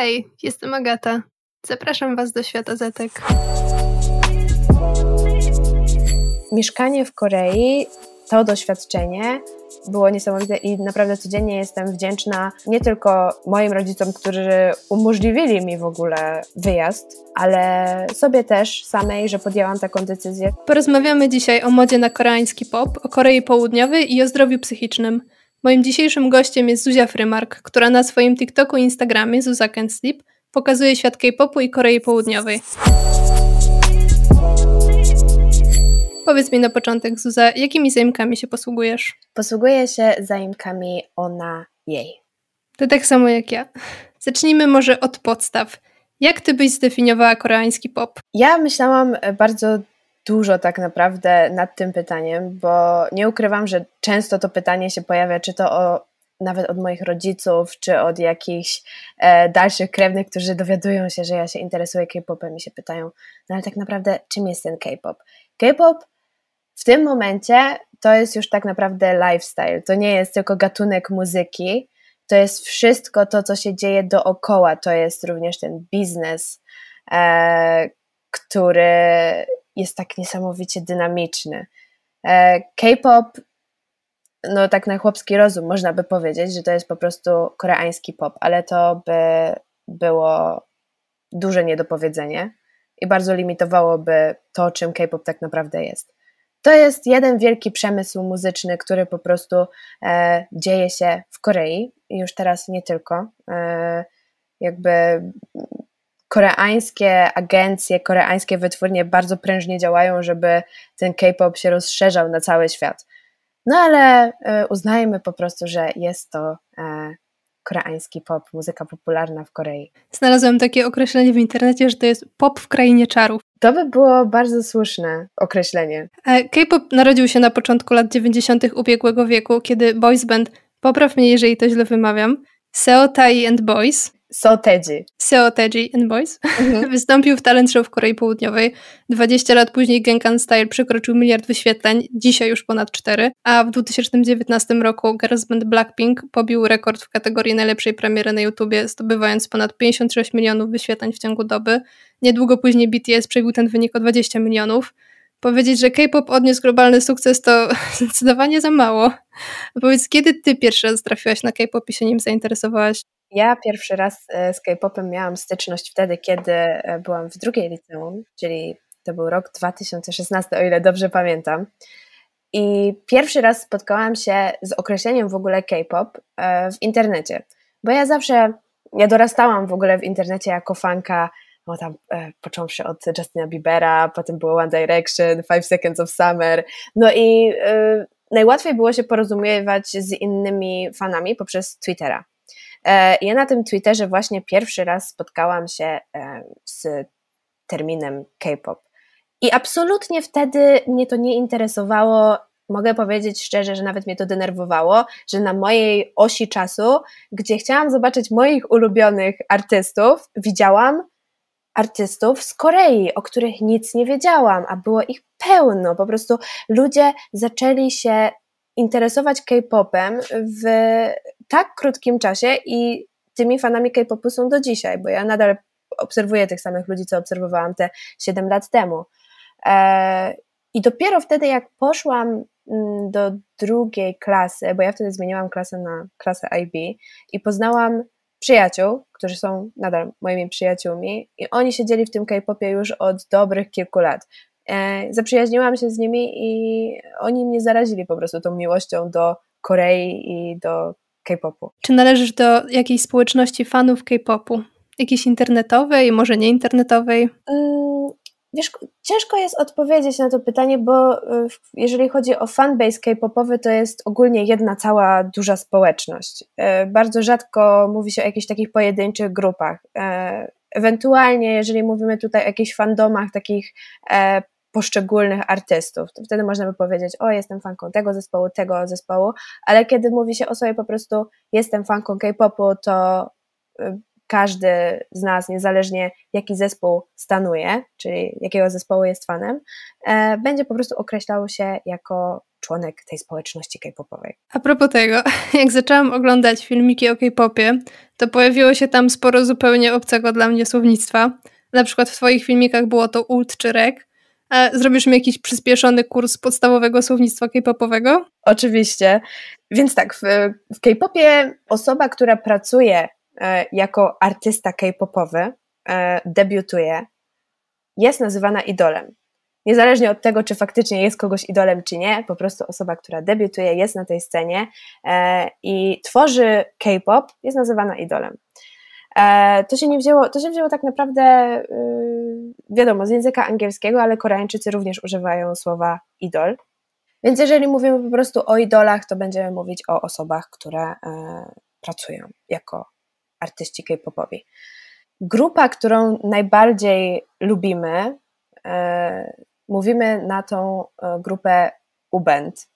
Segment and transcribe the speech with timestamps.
[0.00, 1.22] Hej, jestem Agata.
[1.66, 3.12] Zapraszam Was do świata Zetek.
[6.52, 7.86] Mieszkanie w Korei,
[8.30, 9.40] to doświadczenie
[9.88, 14.50] było niesamowite i naprawdę codziennie jestem wdzięczna nie tylko moim rodzicom, którzy
[14.88, 20.52] umożliwili mi w ogóle wyjazd, ale sobie też samej, że podjęłam taką decyzję.
[20.66, 25.22] Porozmawiamy dzisiaj o modzie na koreański pop, o Korei Południowej i o zdrowiu psychicznym.
[25.62, 30.22] Moim dzisiejszym gościem jest Zuzia Frymark, która na swoim TikToku i Instagramie Zuza Can't Sleep
[30.50, 32.60] pokazuje świat K-popu i Korei Południowej.
[36.24, 39.18] Powiedz mi na początek, Zuza, jakimi zaimkami się posługujesz?
[39.34, 42.20] Posługuję się zaimkami ona, jej.
[42.76, 43.68] To tak samo jak ja.
[44.18, 45.80] Zacznijmy może od podstaw.
[46.20, 48.20] Jak ty byś zdefiniowała koreański pop?
[48.34, 49.78] Ja myślałam bardzo
[50.30, 55.40] dużo tak naprawdę nad tym pytaniem, bo nie ukrywam, że często to pytanie się pojawia,
[55.40, 56.06] czy to o,
[56.40, 58.82] nawet od moich rodziców, czy od jakichś
[59.18, 63.10] e, dalszych krewnych, którzy dowiadują się, że ja się interesuję K-popem i się pytają,
[63.48, 65.18] no ale tak naprawdę czym jest ten K-pop?
[65.56, 66.04] K-pop
[66.76, 71.88] w tym momencie to jest już tak naprawdę lifestyle, to nie jest tylko gatunek muzyki,
[72.26, 76.62] to jest wszystko to, co się dzieje dookoła, to jest również ten biznes,
[77.12, 77.90] e,
[78.30, 78.90] który
[79.80, 81.66] jest tak niesamowicie dynamiczny.
[82.26, 83.26] E, K-pop,
[84.44, 88.34] no tak na chłopski rozum można by powiedzieć, że to jest po prostu koreański pop,
[88.40, 89.52] ale to by
[89.88, 90.62] było
[91.32, 92.54] duże niedopowiedzenie
[93.00, 96.14] i bardzo limitowałoby to, czym K-pop tak naprawdę jest.
[96.62, 99.56] To jest jeden wielki przemysł muzyczny, który po prostu
[100.02, 103.26] e, dzieje się w Korei już teraz nie tylko.
[103.50, 104.04] E,
[104.60, 105.22] jakby
[106.30, 110.62] koreańskie agencje, koreańskie wytwórnie bardzo prężnie działają, żeby
[110.96, 113.06] ten K-pop się rozszerzał na cały świat.
[113.66, 117.14] No ale e, uznajmy po prostu, że jest to e,
[117.62, 119.92] koreański pop, muzyka popularna w Korei.
[120.10, 123.42] Znalazłam takie określenie w internecie, że to jest pop w krainie czarów.
[123.60, 126.08] To by było bardzo słuszne określenie.
[126.26, 128.64] E, K-pop narodził się na początku lat 90.
[128.74, 130.50] ubiegłego wieku, kiedy boys band,
[130.80, 132.36] popraw mnie jeżeli to źle wymawiam,
[132.72, 135.04] Seo Tai and Boys Soteji.
[135.18, 136.40] Seoteji and Boys.
[136.60, 136.90] Mhm.
[136.90, 138.72] Wystąpił w talent show w Korei Południowej.
[139.08, 144.74] 20 lat później Gangnam Style przekroczył miliard wyświetleń, dzisiaj już ponad 4, a w 2019
[144.74, 150.34] roku girls band Blackpink pobił rekord w kategorii najlepszej premiery na YouTubie, zdobywając ponad 56
[150.34, 151.80] milionów wyświetleń w ciągu doby.
[152.22, 154.94] Niedługo później BTS przebił ten wynik o 20 milionów.
[155.40, 157.68] Powiedzieć, że K-pop odniósł globalny sukces to
[157.98, 159.12] zdecydowanie za mało.
[159.80, 163.02] Powiedz, kiedy ty pierwszy raz trafiłaś na K-pop i się nim zainteresowałaś?
[163.30, 168.22] Ja pierwszy raz e, z K-popem miałam styczność wtedy, kiedy e, byłam w drugiej liceum,
[168.40, 171.66] czyli to był rok 2016, o ile dobrze pamiętam.
[172.52, 177.42] I pierwszy raz spotkałam się z określeniem w ogóle K-pop e, w internecie,
[177.84, 178.52] bo ja zawsze,
[178.92, 181.30] ja dorastałam w ogóle w internecie jako fanka,
[181.66, 181.94] no tam
[182.40, 186.64] począwszy od Justina Biebera, potem było One Direction, Five Seconds of Summer,
[186.96, 187.52] no i
[188.30, 192.29] najłatwiej było się porozumiewać z innymi fanami poprzez Twittera.
[192.86, 196.86] E, ja na tym Twitterze właśnie pierwszy raz spotkałam się e, z
[197.66, 198.82] terminem K-pop.
[199.42, 202.38] I absolutnie wtedy mnie to nie interesowało.
[202.68, 207.00] Mogę powiedzieć szczerze, że nawet mnie to denerwowało, że na mojej osi czasu,
[207.32, 211.02] gdzie chciałam zobaczyć moich ulubionych artystów, widziałam
[211.74, 215.96] artystów z Korei, o których nic nie wiedziałam, a było ich pełno.
[215.96, 218.30] Po prostu ludzie zaczęli się
[218.76, 220.20] interesować K-popem
[220.64, 220.68] w
[221.48, 225.56] tak krótkim czasie i tymi fanami K-popu są do dzisiaj, bo ja nadal
[225.98, 229.04] obserwuję tych samych ludzi, co obserwowałam te 7 lat temu.
[229.66, 230.34] E,
[230.74, 236.06] I dopiero wtedy, jak poszłam mm, do drugiej klasy, bo ja wtedy zmieniłam klasę na
[236.16, 236.98] klasę IB
[237.32, 238.04] i poznałam
[238.38, 243.70] przyjaciół, którzy są nadal moimi przyjaciółmi i oni siedzieli w tym K-popie już od dobrych
[243.70, 244.28] kilku lat.
[244.70, 250.32] E, zaprzyjaźniłam się z nimi i oni mnie zarazili po prostu tą miłością do Korei
[250.32, 251.70] i do K-popu.
[251.82, 254.62] Czy należysz do jakiejś społeczności fanów K-popu?
[254.98, 257.28] Jakiejś internetowej, może nie internetowej?
[257.48, 258.10] Mm,
[258.52, 258.70] wiesz,
[259.02, 264.02] ciężko jest odpowiedzieć na to pytanie, bo y, jeżeli chodzi o fanbase K-popowy, to jest
[264.04, 266.44] ogólnie jedna cała duża społeczność.
[266.86, 269.82] Bardzo rzadko mówi się o jakichś takich pojedynczych grupach.
[270.74, 273.72] Ewentualnie, jeżeli mówimy tutaj o jakichś fandomach takich
[274.10, 276.12] e, poszczególnych artystów.
[276.12, 279.32] To wtedy można by powiedzieć, o jestem fanką tego zespołu, tego zespołu,
[279.66, 283.26] ale kiedy mówi się o sobie po prostu jestem fanką K-popu, to
[283.80, 284.00] y,
[284.30, 289.60] każdy z nas, niezależnie jaki zespół stanuje, czyli jakiego zespołu jest fanem,
[290.06, 294.38] e, będzie po prostu określał się jako członek tej społeczności K-popowej.
[294.52, 295.22] A propos tego,
[295.60, 297.78] jak zaczęłam oglądać filmiki o K-popie,
[298.16, 301.38] to pojawiło się tam sporo zupełnie obcego dla mnie słownictwa.
[301.72, 304.09] Na przykład w Twoich filmikach było to ult czy rek.
[304.72, 308.26] Zrobisz mi jakiś przyspieszony kurs podstawowego słownictwa K-popowego?
[308.42, 309.20] Oczywiście.
[309.70, 310.20] Więc tak, w,
[310.76, 313.08] w K-popie osoba, która pracuje
[313.40, 315.52] e, jako artysta K-popowy,
[315.88, 317.06] e, debiutuje,
[317.96, 319.14] jest nazywana idolem.
[319.66, 323.74] Niezależnie od tego, czy faktycznie jest kogoś idolem, czy nie, po prostu osoba, która debiutuje,
[323.74, 324.66] jest na tej scenie
[325.06, 328.36] e, i tworzy K-pop, jest nazywana idolem.
[329.16, 331.22] E, to się nie wzięło, to się wzięło tak naprawdę,
[331.70, 336.56] y, wiadomo, z języka angielskiego, ale Koreańczycy również używają słowa idol.
[337.22, 340.94] Więc jeżeli mówimy po prostu o idolach, to będziemy mówić o osobach, które e,
[341.80, 342.86] pracują jako
[343.40, 344.46] artyści K-popowi.
[345.20, 348.18] Grupa, którą najbardziej lubimy,
[348.66, 350.84] e, mówimy na tą
[351.18, 351.70] grupę
[352.10, 352.68] UBand,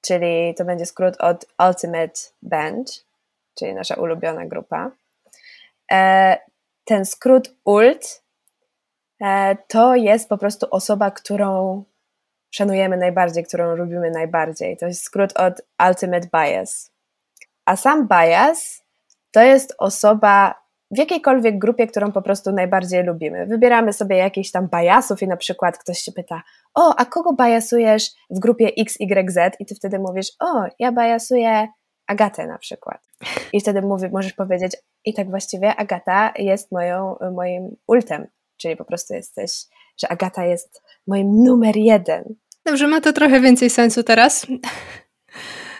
[0.00, 3.04] czyli to będzie skrót od Ultimate Band,
[3.54, 4.90] czyli nasza ulubiona grupa.
[5.92, 6.38] E,
[6.84, 8.22] ten skrót ULT
[9.22, 11.84] e, to jest po prostu osoba, którą
[12.50, 14.76] szanujemy najbardziej, którą lubimy najbardziej.
[14.76, 16.92] To jest skrót od Ultimate Bias.
[17.64, 18.84] A sam bias
[19.30, 20.60] to jest osoba
[20.90, 23.46] w jakiejkolwiek grupie, którą po prostu najbardziej lubimy.
[23.46, 26.42] Wybieramy sobie jakiś tam biasów i na przykład ktoś się pyta,
[26.74, 29.38] o, a kogo biasujesz w grupie XYZ?
[29.58, 31.68] I ty wtedy mówisz, o, ja biasuję
[32.10, 33.00] Agatę na przykład.
[33.52, 38.26] I wtedy mówi, możesz powiedzieć, i tak właściwie Agata jest moją, moim ultem,
[38.56, 39.52] czyli po prostu jesteś,
[40.00, 42.34] że Agata jest moim numer jeden.
[42.66, 44.46] Dobrze, ma to trochę więcej sensu teraz.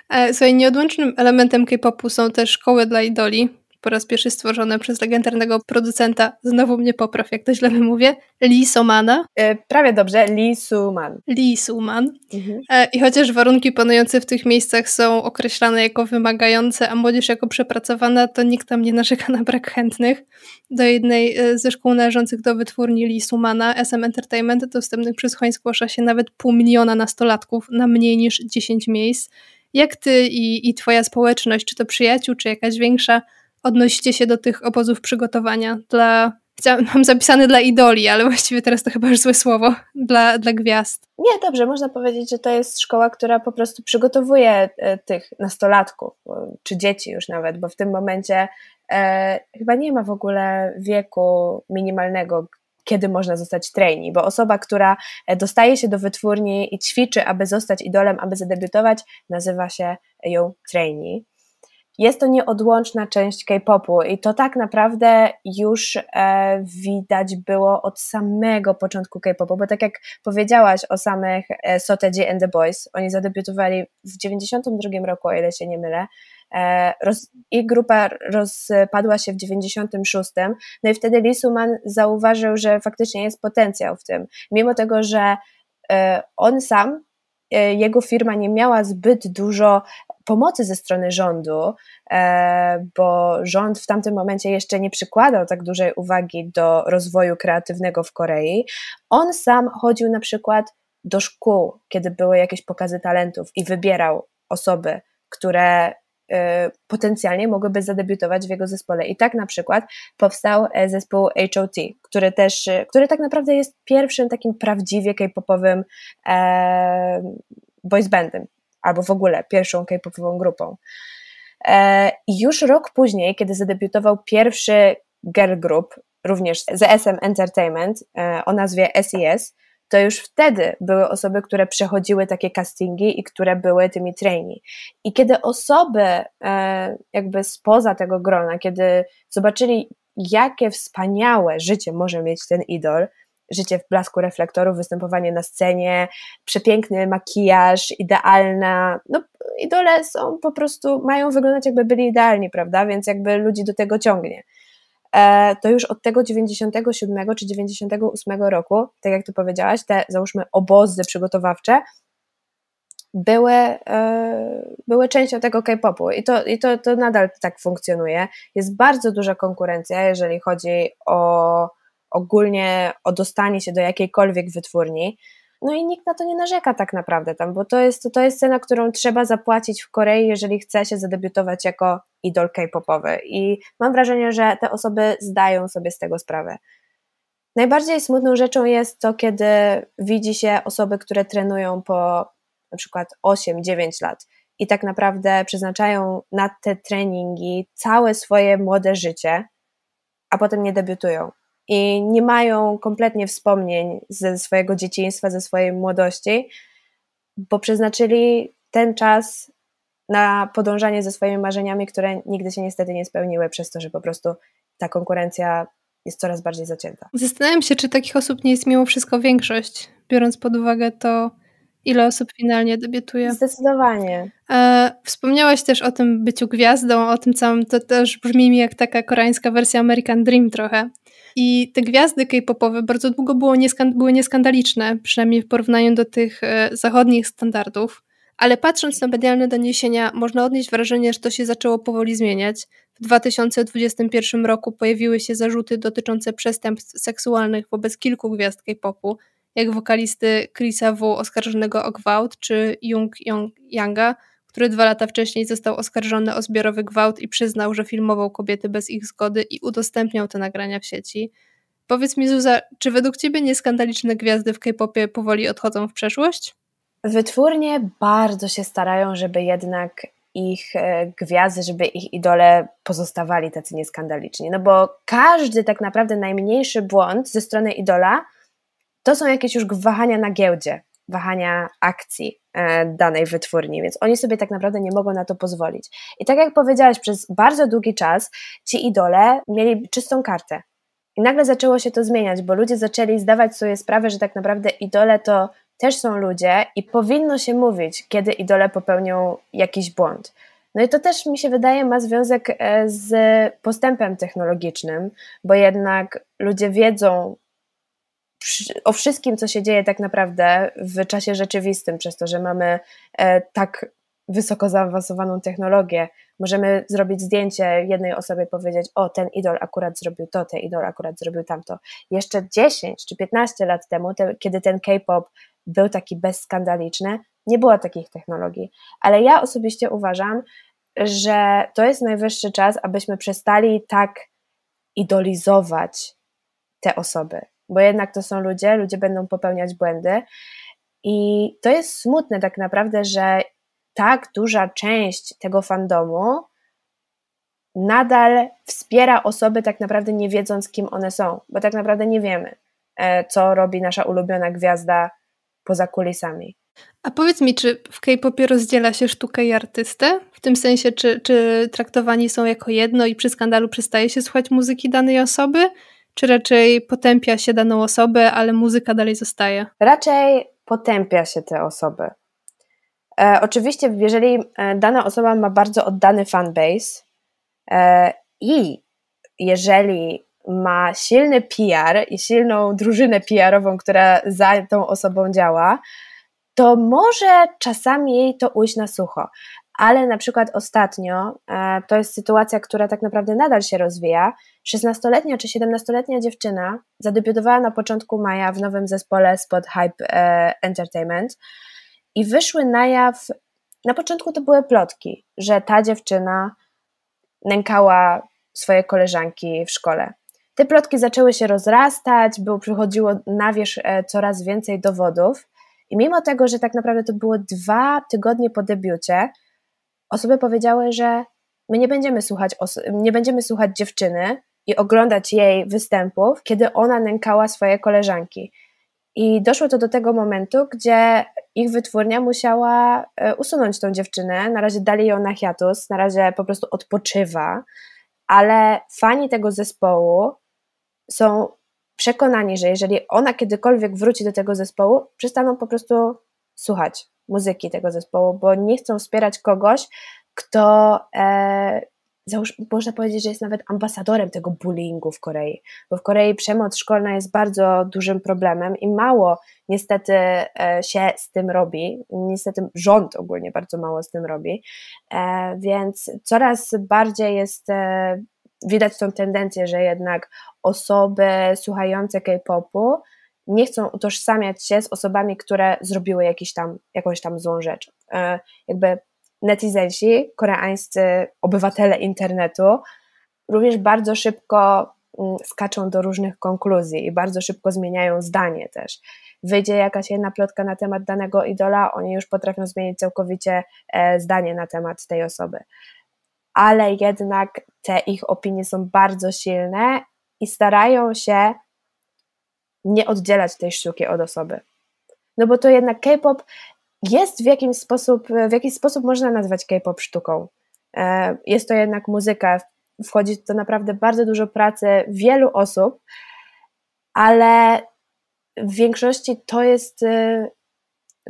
[0.09, 5.00] E, słuchaj, nieodłącznym elementem K-popu są też szkoły dla idoli, po raz pierwszy stworzone przez
[5.00, 9.25] legendarnego producenta, znowu mnie popraw, jak to źle wymówię, Lee Somana.
[9.37, 11.21] E, prawie dobrze, Lee Suman.
[11.27, 12.12] Lee Suman.
[12.35, 12.61] Mhm.
[12.71, 17.47] E, I chociaż warunki panujące w tych miejscach są określane jako wymagające, a młodzież jako
[17.47, 20.23] przepracowana, to nikt tam nie narzeka na brak chętnych.
[20.71, 25.53] Do jednej e, ze szkół należących do wytwórni Lee Sumana, SM Entertainment, dostępnych przez Choń
[25.53, 29.31] zgłasza się nawet pół miliona nastolatków na mniej niż 10 miejsc.
[29.75, 33.23] Jak ty i, i twoja społeczność, czy to przyjaciół, czy jakaś większa,
[33.62, 35.79] odnosicie się do tych obozów przygotowania.
[35.89, 36.33] Dla
[36.95, 41.09] mam zapisane dla idoli, ale właściwie teraz to chyba już złe słowo, dla, dla gwiazd.
[41.19, 46.12] Nie, dobrze, można powiedzieć, że to jest szkoła, która po prostu przygotowuje e, tych nastolatków,
[46.62, 48.49] czy dzieci już nawet, bo w tym momencie
[48.93, 52.47] e, chyba nie ma w ogóle wieku minimalnego,
[52.85, 54.97] kiedy można zostać trainee, bo osoba, która
[55.27, 58.99] e, dostaje się do wytwórni i ćwiczy, aby zostać idolem, aby zadebiutować,
[59.31, 61.25] nazywa się ją trainee
[62.00, 68.75] jest to nieodłączna część K-popu i to tak naprawdę już e, widać było od samego
[68.75, 69.93] początku K-popu, bo tak jak
[70.25, 75.52] powiedziałaś o samych e, Soteji and the Boys, oni zadebiutowali w 92 roku, o ile
[75.52, 76.06] się nie mylę,
[76.55, 80.31] e, roz, ich grupa rozpadła się w 96,
[80.82, 85.37] no i wtedy Lee Suman zauważył, że faktycznie jest potencjał w tym, mimo tego, że
[85.93, 87.05] e, on sam
[87.50, 89.82] jego firma nie miała zbyt dużo
[90.25, 91.75] pomocy ze strony rządu,
[92.11, 98.02] e, bo rząd w tamtym momencie jeszcze nie przykładał tak dużej uwagi do rozwoju kreatywnego
[98.02, 98.64] w Korei.
[99.11, 100.67] On sam chodził na przykład
[101.05, 105.94] do szkół, kiedy były jakieś pokazy talentów i wybierał osoby, które e,
[106.87, 109.06] potencjalnie mogłyby zadebiutować w jego zespole.
[109.06, 109.85] I tak na przykład
[110.17, 115.85] powstał e, zespół HOT, który też, który tak naprawdę jest pierwszym takim prawdziwie k-popowym
[116.26, 117.23] e,
[117.85, 118.09] boys
[118.83, 120.76] albo w ogóle pierwszą K-popową grupą.
[121.64, 124.97] E, I już rok później, kiedy zadebiutował pierwszy
[125.35, 125.95] girl group,
[126.26, 129.57] również z SM Entertainment e, o nazwie SES,
[129.90, 134.62] to już wtedy były osoby, które przechodziły takie castingi i które były tymi trainee.
[135.04, 136.02] I kiedy osoby
[136.44, 143.09] e, jakby spoza tego grona, kiedy zobaczyli, jakie wspaniałe życie może mieć ten idol,
[143.50, 146.09] życie w blasku reflektorów, występowanie na scenie,
[146.44, 149.23] przepiękny makijaż, idealna, no
[149.59, 153.99] idole są po prostu, mają wyglądać jakby byli idealni, prawda, więc jakby ludzi do tego
[153.99, 154.42] ciągnie.
[155.17, 160.43] E, to już od tego 97 czy 98 roku, tak jak tu powiedziałaś, te załóżmy
[160.52, 161.81] obozy przygotowawcze,
[163.14, 168.29] były, e, były częścią tego K-popu i, to, i to, to nadal tak funkcjonuje.
[168.55, 171.69] Jest bardzo duża konkurencja, jeżeli chodzi o
[172.11, 175.19] ogólnie o dostanie się do jakiejkolwiek wytwórni.
[175.62, 178.40] No i nikt na to nie narzeka tak naprawdę tam, bo to jest, to jest
[178.40, 183.19] cena, którą trzeba zapłacić w Korei, jeżeli chce się zadebiutować jako idol K-popowy.
[183.25, 186.59] I mam wrażenie, że te osoby zdają sobie z tego sprawę.
[187.57, 189.47] Najbardziej smutną rzeczą jest to, kiedy
[189.99, 192.29] widzi się osoby, które trenują po
[192.73, 194.26] na przykład 8-9 lat
[194.59, 199.45] i tak naprawdę przeznaczają na te treningi całe swoje młode życie,
[200.31, 201.31] a potem nie debiutują.
[201.73, 206.49] I nie mają kompletnie wspomnień ze swojego dzieciństwa, ze swojej młodości,
[207.37, 209.53] bo przeznaczyli ten czas
[210.09, 214.00] na podążanie ze swoimi marzeniami, które nigdy się niestety nie spełniły, przez to, że po
[214.00, 214.29] prostu
[214.79, 215.67] ta konkurencja
[216.07, 217.09] jest coraz bardziej zacięta.
[217.12, 221.31] Zastanawiam się, czy takich osób nie jest mimo wszystko większość, biorąc pod uwagę to,
[221.85, 223.33] ile osób finalnie debiutuje.
[223.33, 224.31] Zdecydowanie.
[224.50, 228.75] E, wspomniałaś też o tym byciu gwiazdą, o tym całym, to też brzmi mi jak
[228.75, 230.91] taka koreańska wersja American Dream trochę.
[231.37, 236.44] I te gwiazdy k-popowe bardzo długo było nieskan- były nieskandaliczne, przynajmniej w porównaniu do tych
[236.44, 238.02] e, zachodnich standardów.
[238.37, 242.66] Ale patrząc na medialne doniesienia, można odnieść wrażenie, że to się zaczęło powoli zmieniać.
[242.94, 249.18] W 2021 roku pojawiły się zarzuty dotyczące przestępstw seksualnych wobec kilku gwiazd K-popu,
[249.54, 251.04] jak wokalisty Chrisa W.
[251.04, 253.14] oskarżonego o gwałt, czy Jung
[253.70, 254.14] Yanga,
[254.50, 258.90] który dwa lata wcześniej został oskarżony o zbiorowy gwałt i przyznał, że filmował kobiety bez
[258.90, 261.30] ich zgody i udostępniał te nagrania w sieci.
[261.87, 266.54] Powiedz mi, Zuza, czy według Ciebie nieskandaliczne gwiazdy w K-popie powoli odchodzą w przeszłość?
[267.04, 274.50] Wytwórnie bardzo się starają, żeby jednak ich e, gwiazdy, żeby ich idole pozostawali tacy nieskandaliczni.
[274.50, 278.25] No bo każdy tak naprawdę najmniejszy błąd ze strony idola
[279.02, 284.37] to są jakieś już wahania na giełdzie, wahania akcji e, danej wytwórni, więc oni sobie
[284.37, 286.14] tak naprawdę nie mogą na to pozwolić.
[286.19, 288.31] I tak jak powiedziałaś, przez bardzo długi czas
[288.64, 290.62] ci idole mieli czystą kartę.
[291.17, 294.69] I nagle zaczęło się to zmieniać, bo ludzie zaczęli zdawać sobie sprawę, że tak naprawdę
[294.69, 300.35] idole to też są ludzie i powinno się mówić, kiedy idole popełnią jakiś błąd.
[300.75, 303.12] No i to też mi się wydaje ma związek e, z
[303.62, 305.11] postępem technologicznym,
[305.45, 307.37] bo jednak ludzie wiedzą
[308.85, 312.80] o wszystkim, co się dzieje tak naprawdę w czasie rzeczywistym, przez to, że mamy
[313.18, 313.87] e, tak
[314.28, 316.09] wysoko zaawansowaną technologię.
[316.40, 321.18] Możemy zrobić zdjęcie jednej osobie, powiedzieć: O, ten idol akurat zrobił to, ten idol akurat
[321.18, 321.78] zrobił tamto.
[322.11, 325.28] Jeszcze 10 czy 15 lat temu, te, kiedy ten K-pop
[325.66, 328.70] był taki bezskandaliczny, nie było takich technologii.
[329.00, 330.42] Ale ja osobiście uważam,
[330.97, 334.20] że to jest najwyższy czas, abyśmy przestali tak
[334.97, 336.14] idolizować
[336.80, 337.40] te osoby,
[337.71, 340.23] bo jednak to są ludzie, ludzie będą popełniać błędy.
[341.05, 343.41] I to jest smutne tak naprawdę, że
[343.95, 346.41] tak duża część tego fandomu
[347.75, 352.55] nadal wspiera osoby tak naprawdę nie wiedząc, kim one są, bo tak naprawdę nie wiemy,
[352.97, 355.11] e, co robi nasza ulubiona gwiazda
[355.65, 356.57] poza kulisami.
[357.03, 360.21] A powiedz mi, czy w K-popie rozdziela się sztukę i artystę?
[360.33, 364.50] W tym sensie, czy, czy traktowani są jako jedno i przy skandalu przestaje się słuchać
[364.50, 365.71] muzyki danej osoby?
[366.14, 369.67] Czy raczej potępia się daną osobę, ale muzyka dalej zostaje?
[369.81, 372.11] Raczej potępia się te osoby.
[373.21, 377.02] E, oczywiście, jeżeli e, dana osoba ma bardzo oddany fanbase
[377.71, 378.83] e, i
[379.38, 385.79] jeżeli ma silny PR i silną drużynę PR-ową, która za tą osobą działa,
[386.55, 389.29] to może czasami jej to ujść na sucho.
[389.80, 394.32] Ale na przykład ostatnio, e, to jest sytuacja, która tak naprawdę nadal się rozwija,
[394.75, 401.38] 16-letnia czy 17-letnia dziewczyna zadebiutowała na początku maja w nowym zespole Spot Hype e, Entertainment.
[402.14, 403.26] I wyszły na jaw,
[403.84, 406.54] na początku to były plotki, że ta dziewczyna
[407.44, 410.12] nękała swoje koleżanki w szkole.
[410.54, 415.49] Te plotki zaczęły się rozrastać, było, przychodziło na wierzch e, coraz więcej dowodów.
[415.90, 419.28] I mimo tego, że tak naprawdę to było dwa tygodnie po debiucie,
[420.11, 421.25] osoby powiedziały, że
[421.69, 422.57] my nie będziemy słuchać,
[422.93, 428.52] nie będziemy słuchać dziewczyny i oglądać jej występów, kiedy ona nękała swoje koleżanki.
[429.17, 431.25] I doszło to do tego momentu, gdzie
[431.55, 434.50] ich wytwórnia musiała e, usunąć tą dziewczynę.
[434.50, 437.64] Na razie dali ją na hiatus, na razie po prostu odpoczywa,
[438.26, 440.33] ale fani tego zespołu
[441.11, 441.49] są
[441.97, 446.17] przekonani, że jeżeli ona kiedykolwiek wróci do tego zespołu, przestaną po prostu
[446.55, 449.87] słuchać muzyki tego zespołu, bo nie chcą wspierać kogoś,
[450.34, 451.80] kto e,
[452.26, 456.76] załóż, można powiedzieć, że jest nawet ambasadorem tego bullyingu w Korei, bo w Korei przemoc
[456.76, 463.16] szkolna jest bardzo dużym problemem i mało niestety e, się z tym robi, niestety rząd
[463.16, 464.62] ogólnie bardzo mało z tym robi,
[465.14, 468.22] e, więc coraz bardziej jest e,
[468.66, 470.30] widać tą tendencję, że jednak
[470.62, 472.94] osoby słuchające K-popu
[473.47, 477.92] nie chcą utożsamiać się z osobami, które zrobiły jakiś tam, jakąś tam złą rzecz.
[478.12, 478.99] E, jakby
[479.42, 482.78] netizenci, koreańscy obywatele internetu
[483.49, 489.00] również bardzo szybko mm, skaczą do różnych konkluzji i bardzo szybko zmieniają zdanie też.
[489.42, 494.54] wyjdzie jakaś jedna plotka na temat danego idola, oni już potrafią zmienić całkowicie e, zdanie
[494.54, 495.59] na temat tej osoby.
[496.54, 500.00] Ale jednak te ich opinie są bardzo silne
[500.40, 501.54] i starają się
[502.84, 504.60] nie oddzielać tej sztuki od osoby.
[505.38, 506.44] No bo to jednak K-pop
[507.10, 510.49] jest w jakiś sposób, w jakiś sposób można nazwać K-pop sztuką.
[510.96, 512.60] E, jest to jednak muzyka,
[513.04, 516.00] wchodzi to naprawdę bardzo dużo pracy wielu osób,
[517.14, 517.80] ale
[518.56, 520.02] w większości to jest.
[520.02, 520.50] Y,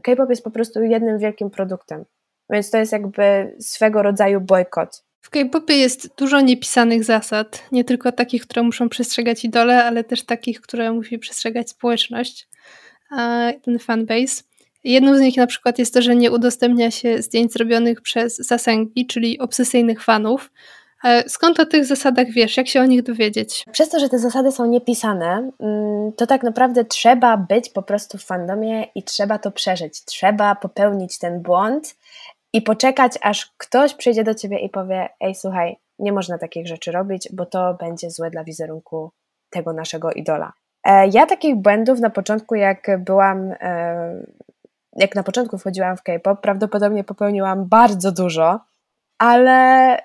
[0.03, 2.05] K-pop jest po prostu jednym wielkim produktem.
[2.51, 5.05] Więc to jest jakby swego rodzaju bojkot.
[5.21, 10.23] W K-popie jest dużo niepisanych zasad, nie tylko takich, które muszą przestrzegać idole, ale też
[10.23, 12.49] takich, które musi przestrzegać społeczność,
[13.63, 14.43] ten fanbase.
[14.85, 19.07] Jedną z nich na przykład jest to, że nie udostępnia się zdjęć zrobionych przez zasęgi,
[19.07, 20.51] czyli obsesyjnych fanów.
[21.05, 22.57] E, skąd o tych zasadach wiesz?
[22.57, 23.65] Jak się o nich dowiedzieć?
[23.73, 28.19] Przez to, że te zasady są niepisane, mm, to tak naprawdę trzeba być po prostu
[28.19, 30.05] w fandomie i trzeba to przeżyć.
[30.05, 31.97] Trzeba popełnić ten błąd
[32.53, 36.93] i poczekać, aż ktoś przyjdzie do ciebie i powie: Ej, słuchaj, nie można takich rzeczy
[36.93, 39.13] robić, bo to będzie złe dla wizerunku
[39.51, 40.53] tego naszego idola.
[40.85, 44.25] E, ja takich błędów na początku, jak byłam, e,
[44.97, 48.61] jak na początku wchodziłam w K-pop, prawdopodobnie popełniłam bardzo dużo,
[49.19, 50.03] ale e,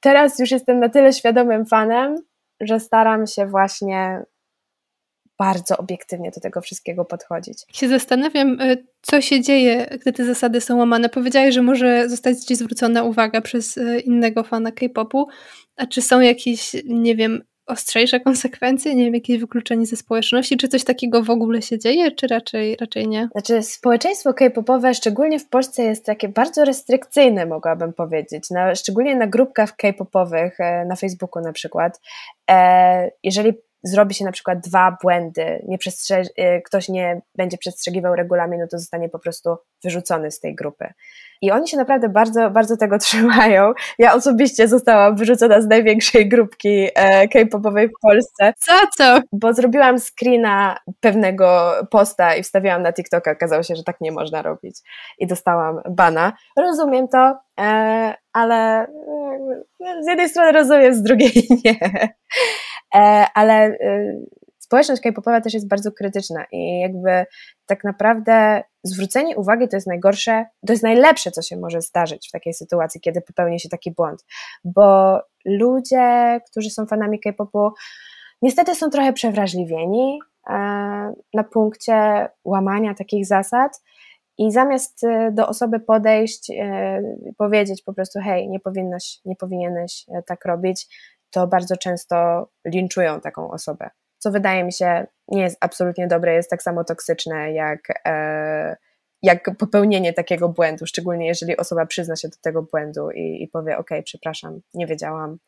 [0.00, 2.16] teraz już jestem na tyle świadomym fanem,
[2.60, 4.22] że staram się właśnie
[5.38, 7.64] bardzo obiektywnie do tego wszystkiego podchodzić.
[7.72, 8.58] Się zastanawiam,
[9.02, 11.08] co się dzieje, gdy te zasady są łamane.
[11.08, 15.26] Powiedziałeś, że może zostać Ci zwrócona uwaga przez innego fana K-popu,
[15.76, 20.68] a czy są jakieś, nie wiem, ostrzejsze konsekwencje, nie wiem, jakieś wykluczenie ze społeczności, czy
[20.68, 23.28] coś takiego w ogóle się dzieje, czy raczej, raczej nie?
[23.32, 29.26] Znaczy, społeczeństwo K-popowe, szczególnie w Polsce, jest takie bardzo restrykcyjne, mogłabym powiedzieć, na, szczególnie na
[29.26, 32.00] grupkach K-popowych, e, na Facebooku na przykład.
[32.50, 33.52] E, jeżeli
[33.82, 35.78] zrobi się na przykład dwa błędy, nie
[36.38, 40.92] y, ktoś nie będzie przestrzegiwał regulaminu, to zostanie po prostu wyrzucony z tej grupy.
[41.42, 43.72] I oni się naprawdę bardzo, bardzo tego trzymają.
[43.98, 48.52] Ja osobiście zostałam wyrzucona z największej grupki e, K-popowej w Polsce.
[48.58, 49.20] Co co?
[49.32, 53.30] Bo zrobiłam screena pewnego posta i wstawiłam na TikToka.
[53.30, 54.76] Okazało się, że tak nie można robić.
[55.18, 56.32] I dostałam bana.
[56.56, 61.78] Rozumiem to, e, ale e, z jednej strony rozumiem, z drugiej nie.
[62.94, 64.26] E, ale y,
[64.58, 67.24] społeczność K-popowa też jest bardzo krytyczna i jakby
[67.66, 72.32] tak naprawdę zwrócenie uwagi to jest najgorsze, to jest najlepsze, co się może zdarzyć w
[72.32, 74.24] takiej sytuacji, kiedy popełni się taki błąd,
[74.64, 77.70] bo ludzie, którzy są fanami K-popu,
[78.42, 80.18] niestety są trochę przewrażliwieni
[80.50, 80.52] e,
[81.34, 83.82] na punkcie łamania takich zasad
[84.38, 86.54] i zamiast y, do osoby podejść, y,
[87.36, 90.86] powiedzieć po prostu hej, nie powinnaś, nie powinieneś tak robić,
[91.30, 93.90] to bardzo często linczują taką osobę.
[94.18, 98.76] Co wydaje mi się nie jest absolutnie dobre, jest tak samo toksyczne jak, e,
[99.22, 103.78] jak popełnienie takiego błędu, szczególnie jeżeli osoba przyzna się do tego błędu i, i powie:
[103.78, 105.38] OK, przepraszam, nie wiedziałam.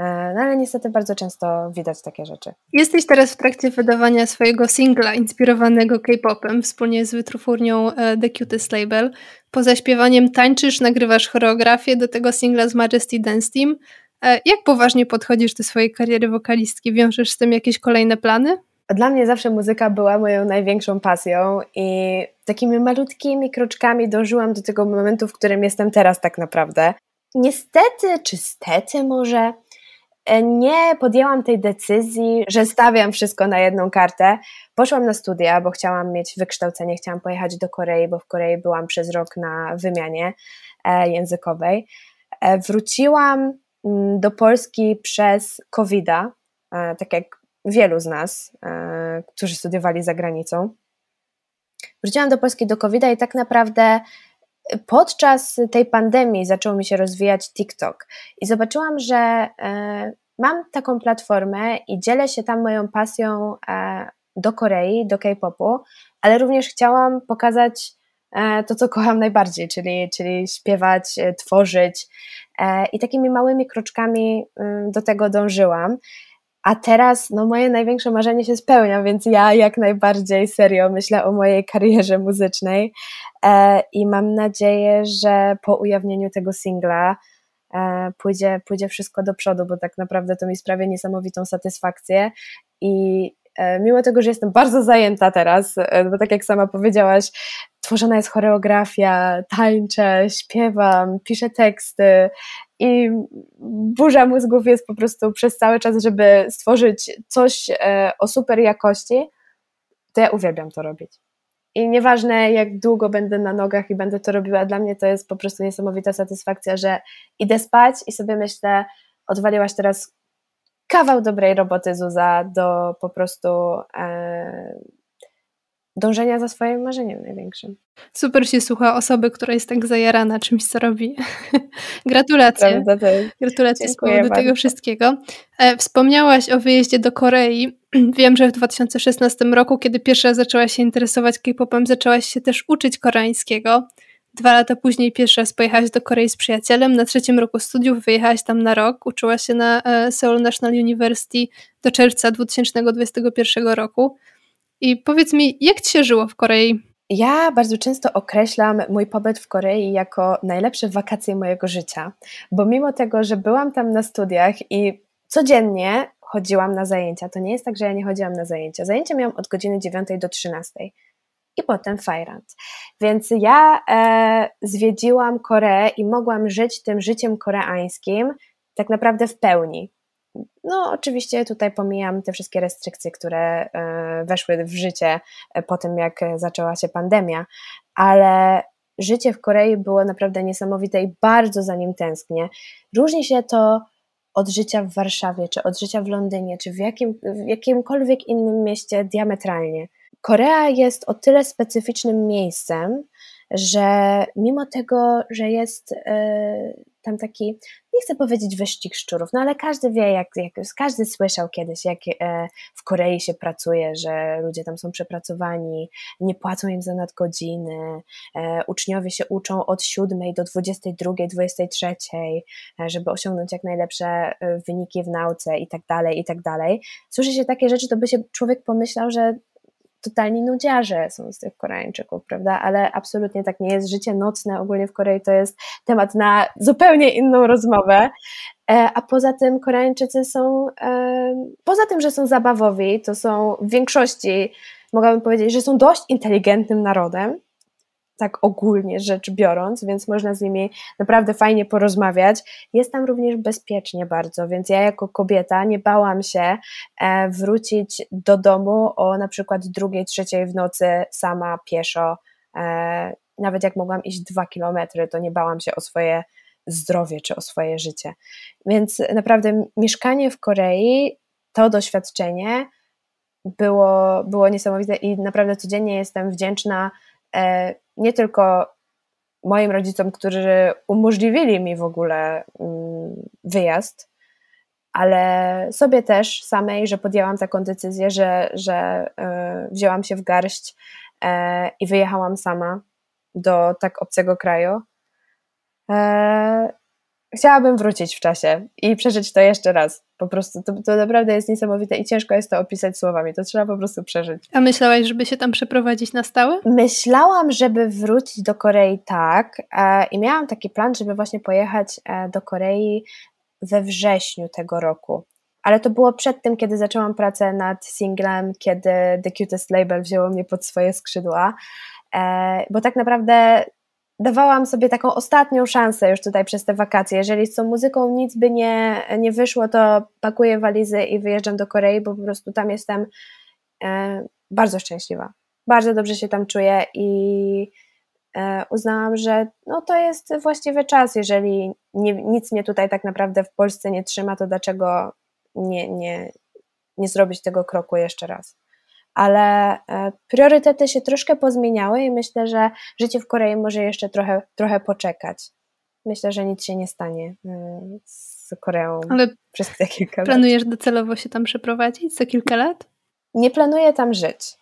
[0.00, 2.52] E, no ale niestety bardzo często widać takie rzeczy.
[2.72, 8.72] Jesteś teraz w trakcie wydawania swojego singla inspirowanego K-popem wspólnie z wytwórnią e, The Cutest
[8.72, 9.10] Label.
[9.50, 13.76] Poza śpiewaniem tańczysz, nagrywasz choreografię do tego singla z Majesty Dance Team.
[14.24, 16.92] E, jak poważnie podchodzisz do swojej kariery wokalistki?
[16.92, 18.58] Wiążesz z tym jakieś kolejne plany?
[18.88, 24.84] Dla mnie zawsze muzyka była moją największą pasją i takimi malutkimi kroczkami dążyłam do tego
[24.84, 26.94] momentu, w którym jestem teraz tak naprawdę.
[27.34, 29.52] Niestety, czy stety może,
[30.24, 34.38] e, nie podjęłam tej decyzji, że stawiam wszystko na jedną kartę.
[34.74, 38.86] Poszłam na studia, bo chciałam mieć wykształcenie, chciałam pojechać do Korei, bo w Korei byłam
[38.86, 40.32] przez rok na wymianie
[40.84, 41.86] e, językowej.
[42.68, 43.52] Wróciłam
[44.18, 46.32] do Polski przez COVID-a,
[46.72, 50.74] e, tak jak wielu z nas, e, którzy studiowali za granicą.
[52.04, 54.00] Wróciłam do Polski do covid i tak naprawdę
[54.86, 58.06] podczas tej pandemii zaczął mi się rozwijać TikTok
[58.40, 63.54] i zobaczyłam, że e, mam taką platformę i dzielę się tam moją pasją
[64.36, 65.78] do Korei, do K-popu,
[66.22, 67.92] ale również chciałam pokazać
[68.66, 72.06] to, co kocham najbardziej, czyli, czyli śpiewać, tworzyć,
[72.92, 74.44] I takimi małymi kroczkami
[74.94, 75.96] do tego dążyłam.
[76.62, 81.32] A teraz no, moje największe marzenie się spełnia, więc ja jak najbardziej serio myślę o
[81.32, 82.92] mojej karierze muzycznej
[83.44, 87.16] e, i mam nadzieję, że po ujawnieniu tego singla
[87.74, 92.30] e, pójdzie, pójdzie wszystko do przodu, bo tak naprawdę to mi sprawia niesamowitą satysfakcję
[92.80, 92.92] i
[93.58, 95.74] mimo tego, że jestem bardzo zajęta teraz,
[96.10, 97.30] bo tak jak sama powiedziałaś,
[97.80, 102.30] tworzona jest choreografia, tańczę, śpiewam, piszę teksty
[102.78, 103.10] i
[103.96, 109.28] burza mózgów jest po prostu przez cały czas, żeby stworzyć coś e, o super jakości,
[110.12, 111.18] to ja uwielbiam to robić.
[111.74, 115.28] I nieważne, jak długo będę na nogach i będę to robiła, dla mnie to jest
[115.28, 117.00] po prostu niesamowita satysfakcja, że
[117.38, 118.84] idę spać i sobie myślę,
[119.26, 120.16] odwaliłaś teraz
[120.90, 123.48] kawał dobrej roboty, Zuza, do po prostu
[123.96, 124.80] e,
[125.96, 127.76] dążenia za swoim marzeniem największym.
[128.12, 131.16] Super się słucha osoby, która jest tak zajarana czymś, co robi.
[132.06, 132.84] Gratulacje.
[133.40, 134.34] Gratulacje z powodu bardzo.
[134.34, 135.16] tego wszystkiego.
[135.58, 137.78] E, wspomniałaś o wyjeździe do Korei.
[138.18, 142.64] Wiem, że w 2016 roku, kiedy pierwszy raz zaczęłaś się interesować K-popem, zaczęłaś się też
[142.68, 143.88] uczyć koreańskiego.
[144.40, 146.96] Dwa lata później pierwszy raz pojechałaś do Korei z przyjacielem.
[146.96, 149.06] Na trzecim roku studiów wyjechałaś tam na rok.
[149.06, 151.38] Uczyłaś się na e, Seoul National University
[151.82, 154.16] do czerwca 2021 roku.
[154.80, 156.80] I powiedz mi, jak ci się żyło w Korei?
[157.10, 162.12] Ja bardzo często określam mój pobyt w Korei jako najlepsze wakacje mojego życia,
[162.52, 167.52] bo mimo tego, że byłam tam na studiach i codziennie chodziłam na zajęcia, to nie
[167.52, 168.84] jest tak, że ja nie chodziłam na zajęcia.
[168.84, 170.72] Zajęcia miałam od godziny 9 do 13
[171.60, 172.56] i potem Fajrant.
[173.00, 178.34] Więc ja e, zwiedziłam Koreę i mogłam żyć tym życiem koreańskim
[178.74, 179.92] tak naprawdę w pełni.
[180.64, 185.20] No, oczywiście tutaj pomijam te wszystkie restrykcje, które e, weszły w życie
[185.54, 187.46] e, po tym, jak zaczęła się pandemia,
[187.94, 188.62] ale
[188.98, 192.48] życie w Korei było naprawdę niesamowite i bardzo za nim tęsknię.
[192.96, 193.80] Różni się to
[194.34, 198.64] od życia w Warszawie, czy od życia w Londynie, czy w, jakim, w jakimkolwiek innym
[198.64, 199.88] mieście diametralnie.
[200.20, 203.04] Korea jest o tyle specyficznym miejscem,
[203.50, 207.58] że mimo tego, że jest e, tam taki,
[207.94, 211.98] nie chcę powiedzieć wyścig szczurów, no ale każdy wie, jak, jak każdy słyszał kiedyś, jak
[212.20, 218.00] e, w Korei się pracuje, że ludzie tam są przepracowani, nie płacą im za nadgodziny,
[218.36, 221.86] e, uczniowie się uczą od 7 do 22, 23,
[222.86, 224.32] żeby osiągnąć jak najlepsze
[224.66, 226.80] wyniki w nauce i tak dalej, i tak dalej.
[227.10, 229.34] Słyszy się takie rzeczy, to by się człowiek pomyślał, że
[230.00, 232.60] totalni nudziarze są z tych Koreańczyków, prawda?
[232.62, 233.90] Ale absolutnie tak nie jest.
[233.90, 238.10] Życie nocne ogólnie w Korei to jest temat na zupełnie inną rozmowę.
[238.70, 243.70] E, a poza tym Koreańczycy są, e, poza tym, że są zabawowi, to są w
[243.70, 244.52] większości,
[244.92, 247.40] mogłabym powiedzieć, że są dość inteligentnym narodem
[248.20, 252.68] tak ogólnie rzecz biorąc, więc można z nimi naprawdę fajnie porozmawiać.
[252.72, 256.58] Jest tam również bezpiecznie bardzo, więc ja jako kobieta nie bałam się
[257.00, 262.16] e, wrócić do domu o na przykład drugiej, trzeciej w nocy sama pieszo.
[262.56, 266.22] E, nawet jak mogłam iść dwa kilometry, to nie bałam się o swoje
[266.66, 268.14] zdrowie czy o swoje życie.
[268.66, 271.18] Więc naprawdę mieszkanie w Korei,
[271.52, 272.66] to doświadczenie
[273.44, 276.90] było, było niesamowite i naprawdę codziennie jestem wdzięczna
[277.36, 278.74] E, nie tylko
[279.44, 284.10] moim rodzicom, którzy umożliwili mi w ogóle mm, wyjazd,
[284.92, 290.76] ale sobie też samej, że podjęłam taką decyzję, że, że e, wzięłam się w garść
[291.24, 292.80] e, i wyjechałam sama
[293.34, 294.80] do tak obcego kraju
[297.36, 300.04] chciałabym wrócić w czasie i przeżyć to jeszcze raz.
[300.18, 303.34] Po prostu to, to naprawdę jest niesamowite i ciężko jest to opisać słowami.
[303.34, 304.48] To trzeba po prostu przeżyć.
[304.52, 306.60] A myślałaś, żeby się tam przeprowadzić na stałe?
[306.64, 309.62] Myślałam, żeby wrócić do Korei, tak.
[309.72, 313.04] E, I miałam taki plan, żeby właśnie pojechać e, do Korei
[313.62, 315.24] we wrześniu tego roku.
[315.62, 318.90] Ale to było przed tym, kiedy zaczęłam pracę nad singlem, kiedy
[319.24, 321.54] The Cutest Label wzięło mnie pod swoje skrzydła.
[322.14, 323.64] E, bo tak naprawdę
[324.20, 327.18] dawałam sobie taką ostatnią szansę już tutaj przez te wakacje.
[327.18, 331.66] Jeżeli z tą muzyką nic by nie, nie wyszło, to pakuję walizy i wyjeżdżam do
[331.66, 333.06] Korei, bo po prostu tam jestem
[333.84, 335.32] e, bardzo szczęśliwa.
[335.66, 337.72] Bardzo dobrze się tam czuję i
[338.36, 341.14] e, uznałam, że no to jest właściwy czas.
[341.14, 345.12] Jeżeli nie, nic mnie tutaj tak naprawdę w Polsce nie trzyma, to dlaczego
[345.54, 346.32] nie, nie,
[346.98, 348.59] nie zrobić tego kroku jeszcze raz?
[349.20, 354.42] Ale e, priorytety się troszkę pozmieniały i myślę, że życie w Korei może jeszcze trochę,
[354.54, 355.50] trochę poczekać.
[356.06, 360.26] Myślę, że nic się nie stanie e, z Koreą ale przez te kilka lat.
[360.26, 362.86] Planujesz docelowo się tam przeprowadzić za kilka lat?
[363.34, 364.56] Nie planuję tam żyć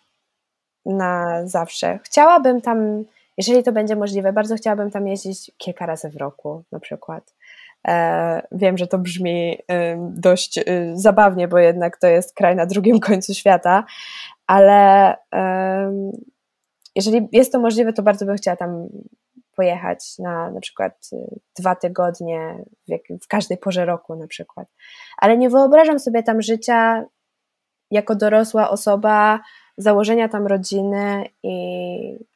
[0.85, 1.99] na zawsze.
[2.03, 3.03] Chciałabym tam,
[3.37, 7.33] jeżeli to będzie możliwe, bardzo chciałabym tam jeździć kilka razy w roku na przykład.
[7.87, 9.57] E, wiem, że to brzmi
[9.99, 13.83] dość y, zabawnie, bo jednak to jest kraj na drugim końcu świata,
[14.49, 15.15] ale
[16.95, 18.87] jeżeli jest to możliwe, to bardzo bym chciała tam
[19.55, 24.67] pojechać na na przykład y, dwa tygodnie w, w każdej porze roku na przykład.
[25.17, 27.05] Ale nie wyobrażam sobie tam życia
[27.91, 29.39] jako dorosła osoba,
[29.77, 31.55] założenia tam rodziny i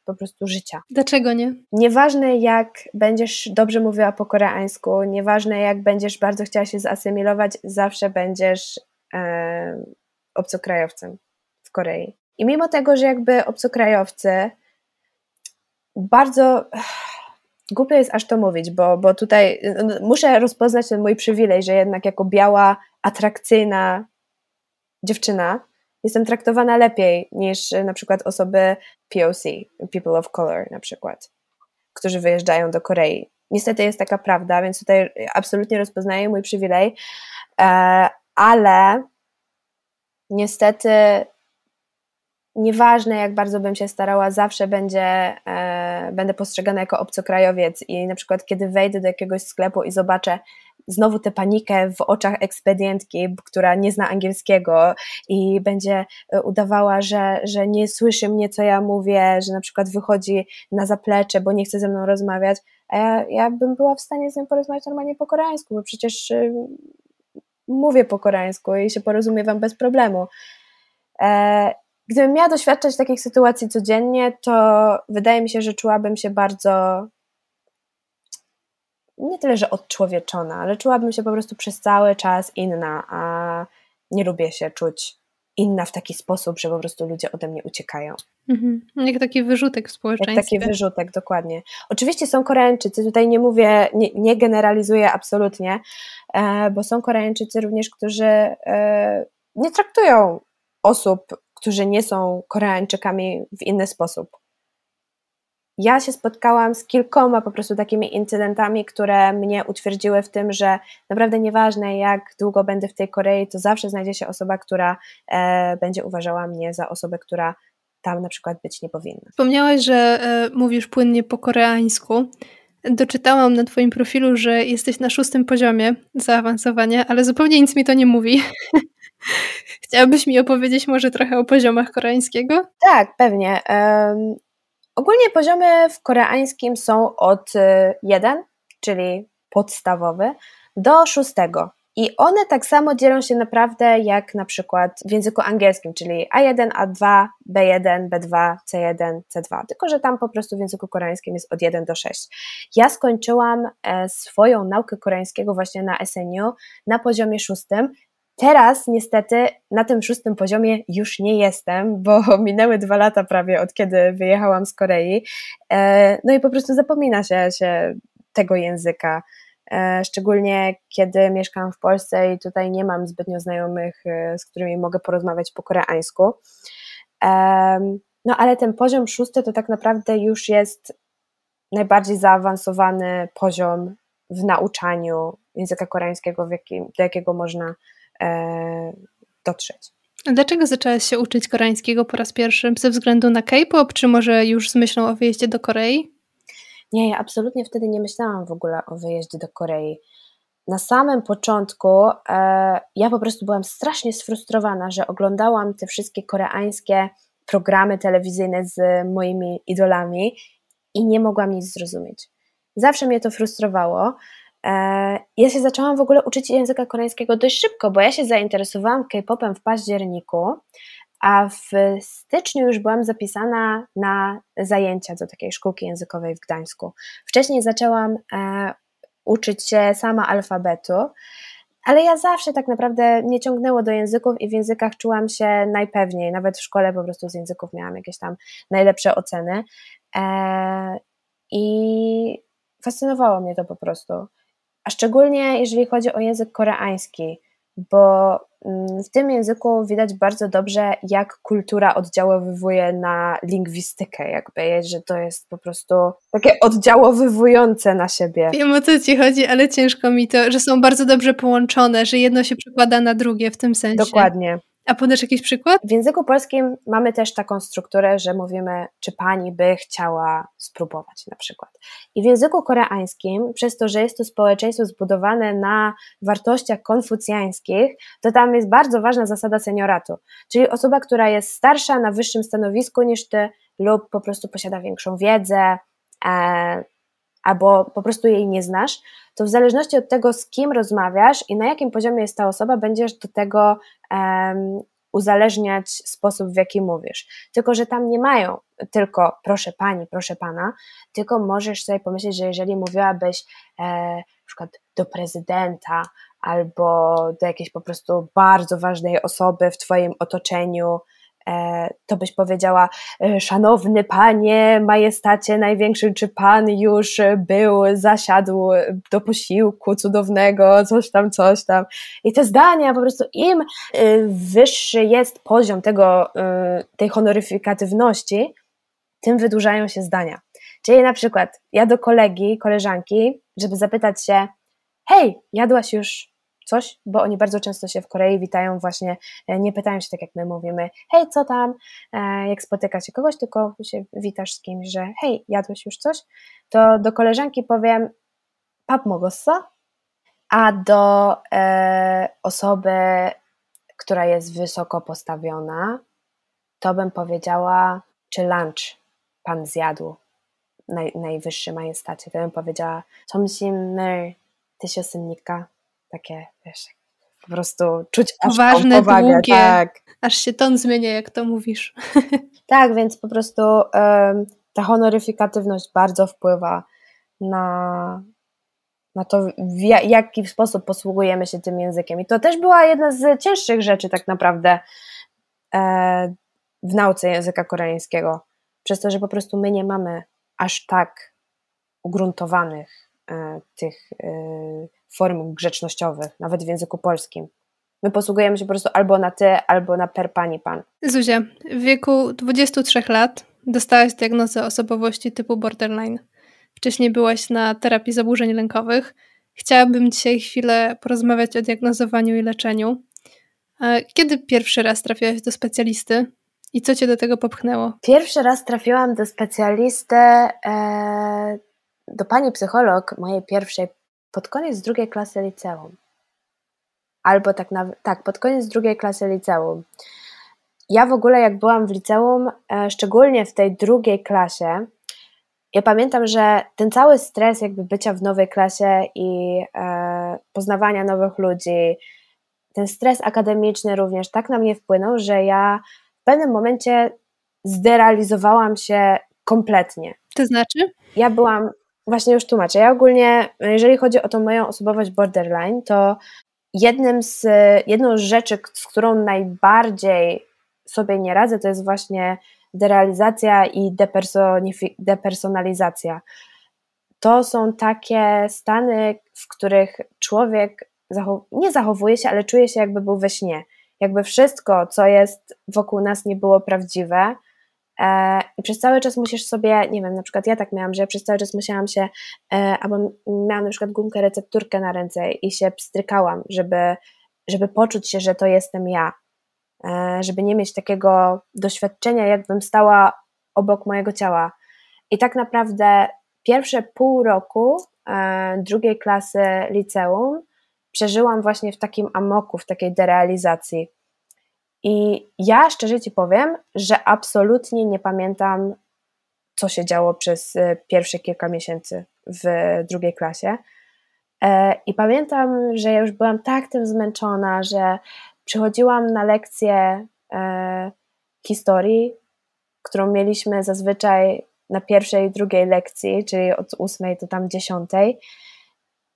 [0.05, 0.81] po prostu życia.
[0.89, 1.53] Dlaczego nie?
[1.71, 8.09] Nieważne jak będziesz dobrze mówiła po koreańsku, nieważne jak będziesz bardzo chciała się zasymilować, zawsze
[8.09, 8.79] będziesz
[9.13, 9.83] e,
[10.35, 11.17] obcokrajowcem.
[11.73, 12.17] Korei.
[12.37, 14.51] I mimo tego, że jakby obcokrajowcy
[15.95, 16.65] bardzo
[17.77, 21.73] głupio jest aż to mówić, bo, bo tutaj no, muszę rozpoznać ten mój przywilej, że
[21.73, 24.05] jednak jako biała, atrakcyjna
[25.03, 25.59] dziewczyna
[26.03, 28.75] jestem traktowana lepiej niż na przykład osoby
[29.09, 29.43] POC,
[29.91, 31.31] People of Color na przykład,
[31.93, 33.31] którzy wyjeżdżają do Korei.
[33.51, 36.95] Niestety jest taka prawda, więc tutaj absolutnie rozpoznaję mój przywilej,
[37.61, 39.03] e, ale
[40.29, 40.89] niestety
[42.55, 48.15] nieważne jak bardzo bym się starała, zawsze będzie, e, będę postrzegana jako obcokrajowiec i na
[48.15, 50.39] przykład kiedy wejdę do jakiegoś sklepu i zobaczę
[50.87, 54.93] znowu tę panikę w oczach ekspedientki, która nie zna angielskiego
[55.29, 59.89] i będzie e, udawała, że, że nie słyszy mnie, co ja mówię, że na przykład
[59.89, 62.57] wychodzi na zaplecze, bo nie chce ze mną rozmawiać,
[62.89, 66.31] a ja, ja bym była w stanie z nią porozmawiać normalnie po koreańsku, bo przecież
[66.31, 66.53] y,
[67.67, 70.27] mówię po koreańsku i się porozumiewam bez problemu.
[71.21, 77.07] E, Gdybym miała doświadczać takich sytuacji codziennie, to wydaje mi się, że czułabym się bardzo
[79.17, 83.65] nie tyle, że odczłowieczona, ale czułabym się po prostu przez cały czas inna, a
[84.11, 85.17] nie lubię się czuć
[85.57, 88.15] inna w taki sposób, że po prostu ludzie ode mnie uciekają.
[88.49, 88.81] Mhm.
[88.95, 90.35] Jak taki wyrzutek w społeczeństwie.
[90.35, 91.61] Jak taki wyrzutek, dokładnie.
[91.89, 95.79] Oczywiście są Koreańczycy, tutaj nie mówię, nie, nie generalizuję absolutnie,
[96.33, 100.39] e, bo są Koreańczycy również, którzy e, nie traktują
[100.83, 101.27] osób
[101.63, 104.29] którzy nie są Koreańczykami w inny sposób.
[105.77, 110.79] Ja się spotkałam z kilkoma po prostu takimi incydentami, które mnie utwierdziły w tym, że
[111.09, 114.97] naprawdę nieważne jak długo będę w tej Korei, to zawsze znajdzie się osoba, która
[115.31, 117.55] e, będzie uważała mnie za osobę, która
[118.01, 119.29] tam na przykład być nie powinna.
[119.29, 122.25] Wspomniałaś, że e, mówisz płynnie po koreańsku.
[122.83, 127.93] Doczytałam na Twoim profilu, że jesteś na szóstym poziomie zaawansowania, ale zupełnie nic mi to
[127.93, 128.41] nie mówi.
[129.81, 132.65] Chciałabyś mi opowiedzieć może trochę o poziomach koreańskiego?
[132.81, 133.61] Tak, pewnie.
[133.69, 134.35] Um,
[134.95, 137.53] ogólnie poziomy w koreańskim są od
[138.03, 138.43] 1, y,
[138.79, 140.31] czyli podstawowy,
[140.75, 141.33] do 6.
[141.95, 146.69] I one tak samo dzielą się naprawdę jak na przykład w języku angielskim, czyli A1,
[146.69, 151.61] A2, B1, B2, C1, C2, tylko że tam po prostu w języku koreańskim jest od
[151.61, 152.27] 1 do 6.
[152.75, 156.53] Ja skończyłam e, swoją naukę koreańskiego właśnie na SNU
[156.87, 157.93] na poziomie szóstym
[158.35, 163.73] Teraz niestety na tym szóstym poziomie już nie jestem, bo minęły dwa lata prawie od
[163.73, 165.25] kiedy wyjechałam z Korei.
[165.71, 167.93] E, no i po prostu zapomina się, się
[168.33, 169.23] tego języka.
[169.71, 174.77] E, szczególnie kiedy mieszkam w Polsce i tutaj nie mam zbytnio znajomych, e, z którymi
[174.77, 176.33] mogę porozmawiać po koreańsku.
[178.25, 180.99] No ale ten poziom szósty to tak naprawdę już jest
[181.71, 183.95] najbardziej zaawansowany poziom
[184.29, 187.75] w nauczaniu języka koreańskiego, do jakiego można
[189.45, 189.93] dotrzeć.
[190.25, 192.73] A dlaczego zaczęłaś się uczyć koreańskiego po raz pierwszy?
[192.79, 196.13] Ze względu na K-pop, czy może już z myślą o wyjeździe do Korei?
[196.93, 199.99] Nie, ja absolutnie wtedy nie myślałam w ogóle o wyjeździe do Korei.
[200.67, 201.89] Na samym początku
[202.29, 207.09] e, ja po prostu byłam strasznie sfrustrowana, że oglądałam te wszystkie koreańskie
[207.45, 208.75] programy telewizyjne z
[209.13, 210.35] moimi idolami
[210.93, 212.29] i nie mogłam nic zrozumieć.
[212.75, 214.42] Zawsze mnie to frustrowało, E,
[215.37, 219.55] ja się zaczęłam w ogóle uczyć języka koreańskiego dość szybko, bo ja się zainteresowałam K-popem
[219.55, 220.53] w październiku,
[221.21, 221.69] a w
[222.01, 226.93] styczniu już byłam zapisana na zajęcia do takiej szkółki językowej w Gdańsku.
[227.25, 228.73] Wcześniej zaczęłam e,
[229.25, 230.93] uczyć się sama alfabetu,
[231.85, 236.31] ale ja zawsze tak naprawdę nie ciągnęło do języków i w językach czułam się najpewniej.
[236.31, 238.35] Nawet w szkole po prostu z języków miałam jakieś tam
[238.71, 239.63] najlepsze oceny.
[240.15, 240.97] E,
[241.51, 242.43] I
[242.83, 244.13] fascynowało mnie to po prostu
[244.83, 247.39] a szczególnie jeżeli chodzi o język koreański,
[247.77, 248.31] bo
[248.65, 255.17] mm, w tym języku widać bardzo dobrze, jak kultura oddziaływuje na lingwistykę, jakby, że to
[255.17, 255.95] jest po prostu
[256.31, 258.49] takie oddziałowywujące na siebie.
[258.53, 262.17] Wiem o co ci chodzi, ale ciężko mi to, że są bardzo dobrze połączone, że
[262.17, 263.97] jedno się przekłada na drugie w tym sensie.
[263.97, 264.59] Dokładnie.
[264.85, 265.81] A podasz jakiś przykład?
[265.83, 271.35] W języku polskim mamy też taką strukturę, że mówimy, czy pani by chciała spróbować na
[271.35, 271.71] przykład.
[272.15, 278.31] I w języku koreańskim, przez to, że jest to społeczeństwo zbudowane na wartościach konfucjańskich, to
[278.31, 280.13] tam jest bardzo ważna zasada senioratu.
[280.51, 285.17] Czyli osoba, która jest starsza, na wyższym stanowisku niż ty, lub po prostu posiada większą
[285.17, 285.77] wiedzę,
[286.25, 286.83] e,
[287.43, 288.99] albo po prostu jej nie znasz,
[289.35, 292.77] to w zależności od tego, z kim rozmawiasz i na jakim poziomie jest ta osoba,
[292.77, 293.77] będziesz do tego
[294.11, 294.81] um,
[295.13, 297.49] uzależniać sposób, w jaki mówisz.
[297.53, 298.57] Tylko, że tam nie mają
[298.91, 300.73] tylko proszę pani, proszę pana,
[301.13, 303.43] tylko możesz sobie pomyśleć, że jeżeli mówiłabyś
[303.79, 303.83] e,
[304.15, 306.03] na przykład do prezydenta
[306.41, 310.99] albo do jakiejś po prostu bardzo ważnej osoby w twoim otoczeniu,
[312.05, 312.89] to byś powiedziała,
[313.23, 318.69] e, szanowny panie, majestacie największy, czy pan już był, zasiadł
[319.11, 321.85] do posiłku cudownego, coś tam, coś tam.
[322.23, 323.65] I te zdania, po prostu im e,
[324.27, 326.29] wyższy jest poziom tego,
[326.97, 328.53] tej honoryfikatywności,
[329.21, 330.39] tym wydłużają się zdania.
[330.85, 334.47] Czyli na przykład ja do kolegi, koleżanki, żeby zapytać się,
[335.09, 336.32] hej, jadłaś już
[336.68, 339.16] coś, bo oni bardzo często się w Korei witają właśnie,
[339.48, 341.74] e, nie pytają się tak jak my mówimy, hej, co tam,
[342.12, 346.18] e, jak spotyka się kogoś, tylko się witasz z kimś, że hej, jadłeś już coś,
[346.68, 348.08] to do koleżanki powiem
[348.86, 349.68] pap mogossa,
[350.48, 352.90] a do e, osoby,
[353.96, 355.98] która jest wysoko postawiona,
[356.78, 358.96] to bym powiedziała, czy lunch
[359.42, 360.16] pan zjadł,
[360.88, 364.34] naj, najwyższy majestacie, to bym powiedziała, 점심을
[364.78, 365.68] 드셨습니까?
[366.13, 366.85] Takie, wiesz,
[367.41, 369.99] po prostu czuć aż Ważne, powagę, długie, tak.
[370.21, 371.93] aż się ton zmienia, jak to mówisz.
[372.65, 376.83] Tak, więc po prostu um, ta honoryfikatywność bardzo wpływa
[377.41, 378.23] na,
[379.15, 382.19] na to, w jaki sposób posługujemy się tym językiem.
[382.19, 384.79] I to też była jedna z cięższych rzeczy tak naprawdę
[385.75, 386.33] e,
[386.83, 388.45] w nauce języka koreańskiego.
[388.83, 390.23] Przez to, że po prostu my nie mamy
[390.57, 391.33] aż tak
[392.03, 394.27] ugruntowanych e, tych e,
[395.17, 397.47] form grzecznościowych, nawet w języku polskim.
[398.03, 400.83] My posługujemy się po prostu albo na ty, albo na per pani pan.
[401.01, 406.19] Zuzia, w wieku 23 lat dostałaś diagnozę osobowości typu borderline.
[406.75, 409.15] Wcześniej byłaś na terapii zaburzeń lękowych.
[409.53, 413.03] Chciałabym dzisiaj chwilę porozmawiać o diagnozowaniu i leczeniu.
[414.13, 416.31] Kiedy pierwszy raz trafiłaś do specjalisty
[416.73, 417.93] i co cię do tego popchnęło?
[418.01, 421.57] Pierwszy raz trafiłam do specjalisty, e,
[422.07, 423.87] do pani psycholog mojej pierwszej
[424.33, 425.95] pod koniec drugiej klasy liceum.
[427.23, 429.83] Albo tak, na, tak, pod koniec drugiej klasy liceum.
[430.89, 434.85] Ja w ogóle, jak byłam w liceum, e, szczególnie w tej drugiej klasie,
[435.73, 441.37] ja pamiętam, że ten cały stres jakby bycia w nowej klasie i e, poznawania nowych
[441.37, 441.97] ludzi,
[442.73, 445.79] ten stres akademiczny również tak na mnie wpłynął, że ja
[446.21, 447.11] w pewnym momencie
[447.63, 450.13] zderealizowałam się kompletnie.
[450.35, 450.79] To znaczy?
[451.15, 451.69] Ja byłam
[452.07, 452.79] Właśnie już tłumaczę.
[452.79, 456.17] Ja ogólnie, jeżeli chodzi o tą moją osobowość borderline, to
[456.73, 457.45] jednym z,
[457.87, 460.45] jedną z rzeczy, z którą najbardziej
[460.85, 462.37] sobie nie radzę, to jest właśnie
[462.73, 463.95] derealizacja i
[464.99, 466.21] depersonalizacja.
[467.19, 473.01] To są takie stany, w których człowiek zachow nie zachowuje się, ale czuje się jakby
[473.01, 473.63] był we śnie.
[473.99, 477.35] Jakby wszystko, co jest wokół nas, nie było prawdziwe,
[478.57, 481.07] I przez cały czas musisz sobie, nie wiem, na przykład ja tak miałam, że ja
[481.07, 482.09] przez cały czas musiałam się,
[482.53, 486.95] e, albo miałam na przykład gumkę recepturkę na ręce i się pstrykałam, żeby,
[487.49, 489.13] żeby poczuć się, że to jestem ja,
[489.85, 493.13] e, żeby nie mieć takiego doświadczenia, jakbym stała
[493.55, 494.51] obok mojego ciała.
[495.11, 496.07] I tak naprawdę
[496.43, 497.77] pierwsze pół roku
[498.57, 500.41] drugiej klasy liceum
[500.91, 503.87] przeżyłam właśnie w takim amoku, w takiej derealizacji
[504.83, 508.75] i ja szczerze Ci powiem, że absolutnie nie pamiętam,
[509.55, 512.43] co się działo przez e, pierwsze kilka miesięcy w
[512.89, 513.57] drugiej klasie.
[514.43, 517.99] E, I pamiętam, że ja już byłam tak tym zmęczona, że
[518.45, 520.91] przychodziłam na lekcję e,
[521.47, 522.13] historii,
[522.81, 528.19] którą mieliśmy zazwyczaj na pierwszej i drugiej lekcji, czyli od ósmej do tam dziesiątej.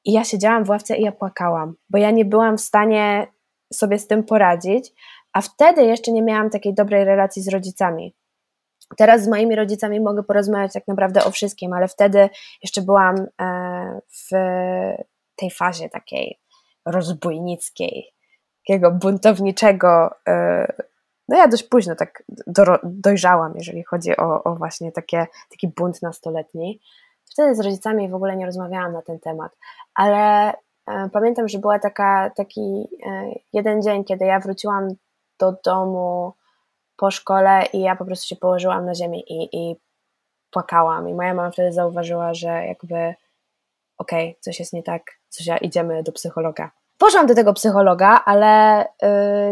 [0.05, 3.27] I ja siedziałam w ławce i ja płakałam, bo ja nie byłam w stanie
[3.73, 4.93] sobie z tym poradzić,
[5.37, 8.15] a wtedy jeszcze nie miałam takiej dobrej relacji z rodzicami.
[8.97, 12.29] Teraz z moimi rodzicami mogę porozmawiać tak naprawdę o wszystkim, ale wtedy
[12.63, 14.29] jeszcze byłam e, w
[15.35, 16.39] tej fazie takiej
[16.85, 18.13] rozbójnickiej,
[18.67, 20.09] takiego buntowniczego.
[20.27, 20.73] E,
[21.29, 22.23] no ja dość późno tak
[22.83, 26.79] dojrzałam, jeżeli chodzi o, o właśnie takie, taki bunt nastoletni.
[27.31, 29.51] Wtedy z rodzicami w ogóle nie rozmawiałam na ten temat,
[29.95, 30.53] ale
[30.87, 32.87] e, pamiętam, że była taka, taki
[33.53, 34.87] jeden dzień, kiedy ja wróciłam
[35.39, 36.33] do domu
[36.97, 39.75] po szkole i ja po prostu się położyłam na ziemi i, i
[40.51, 41.09] płakałam.
[41.09, 43.15] I moja mama wtedy zauważyła, że jakby
[43.97, 46.71] okej, okay, coś jest nie tak, coś ja idziemy do psychologa.
[46.97, 48.87] Poszłam do tego psychologa, ale y,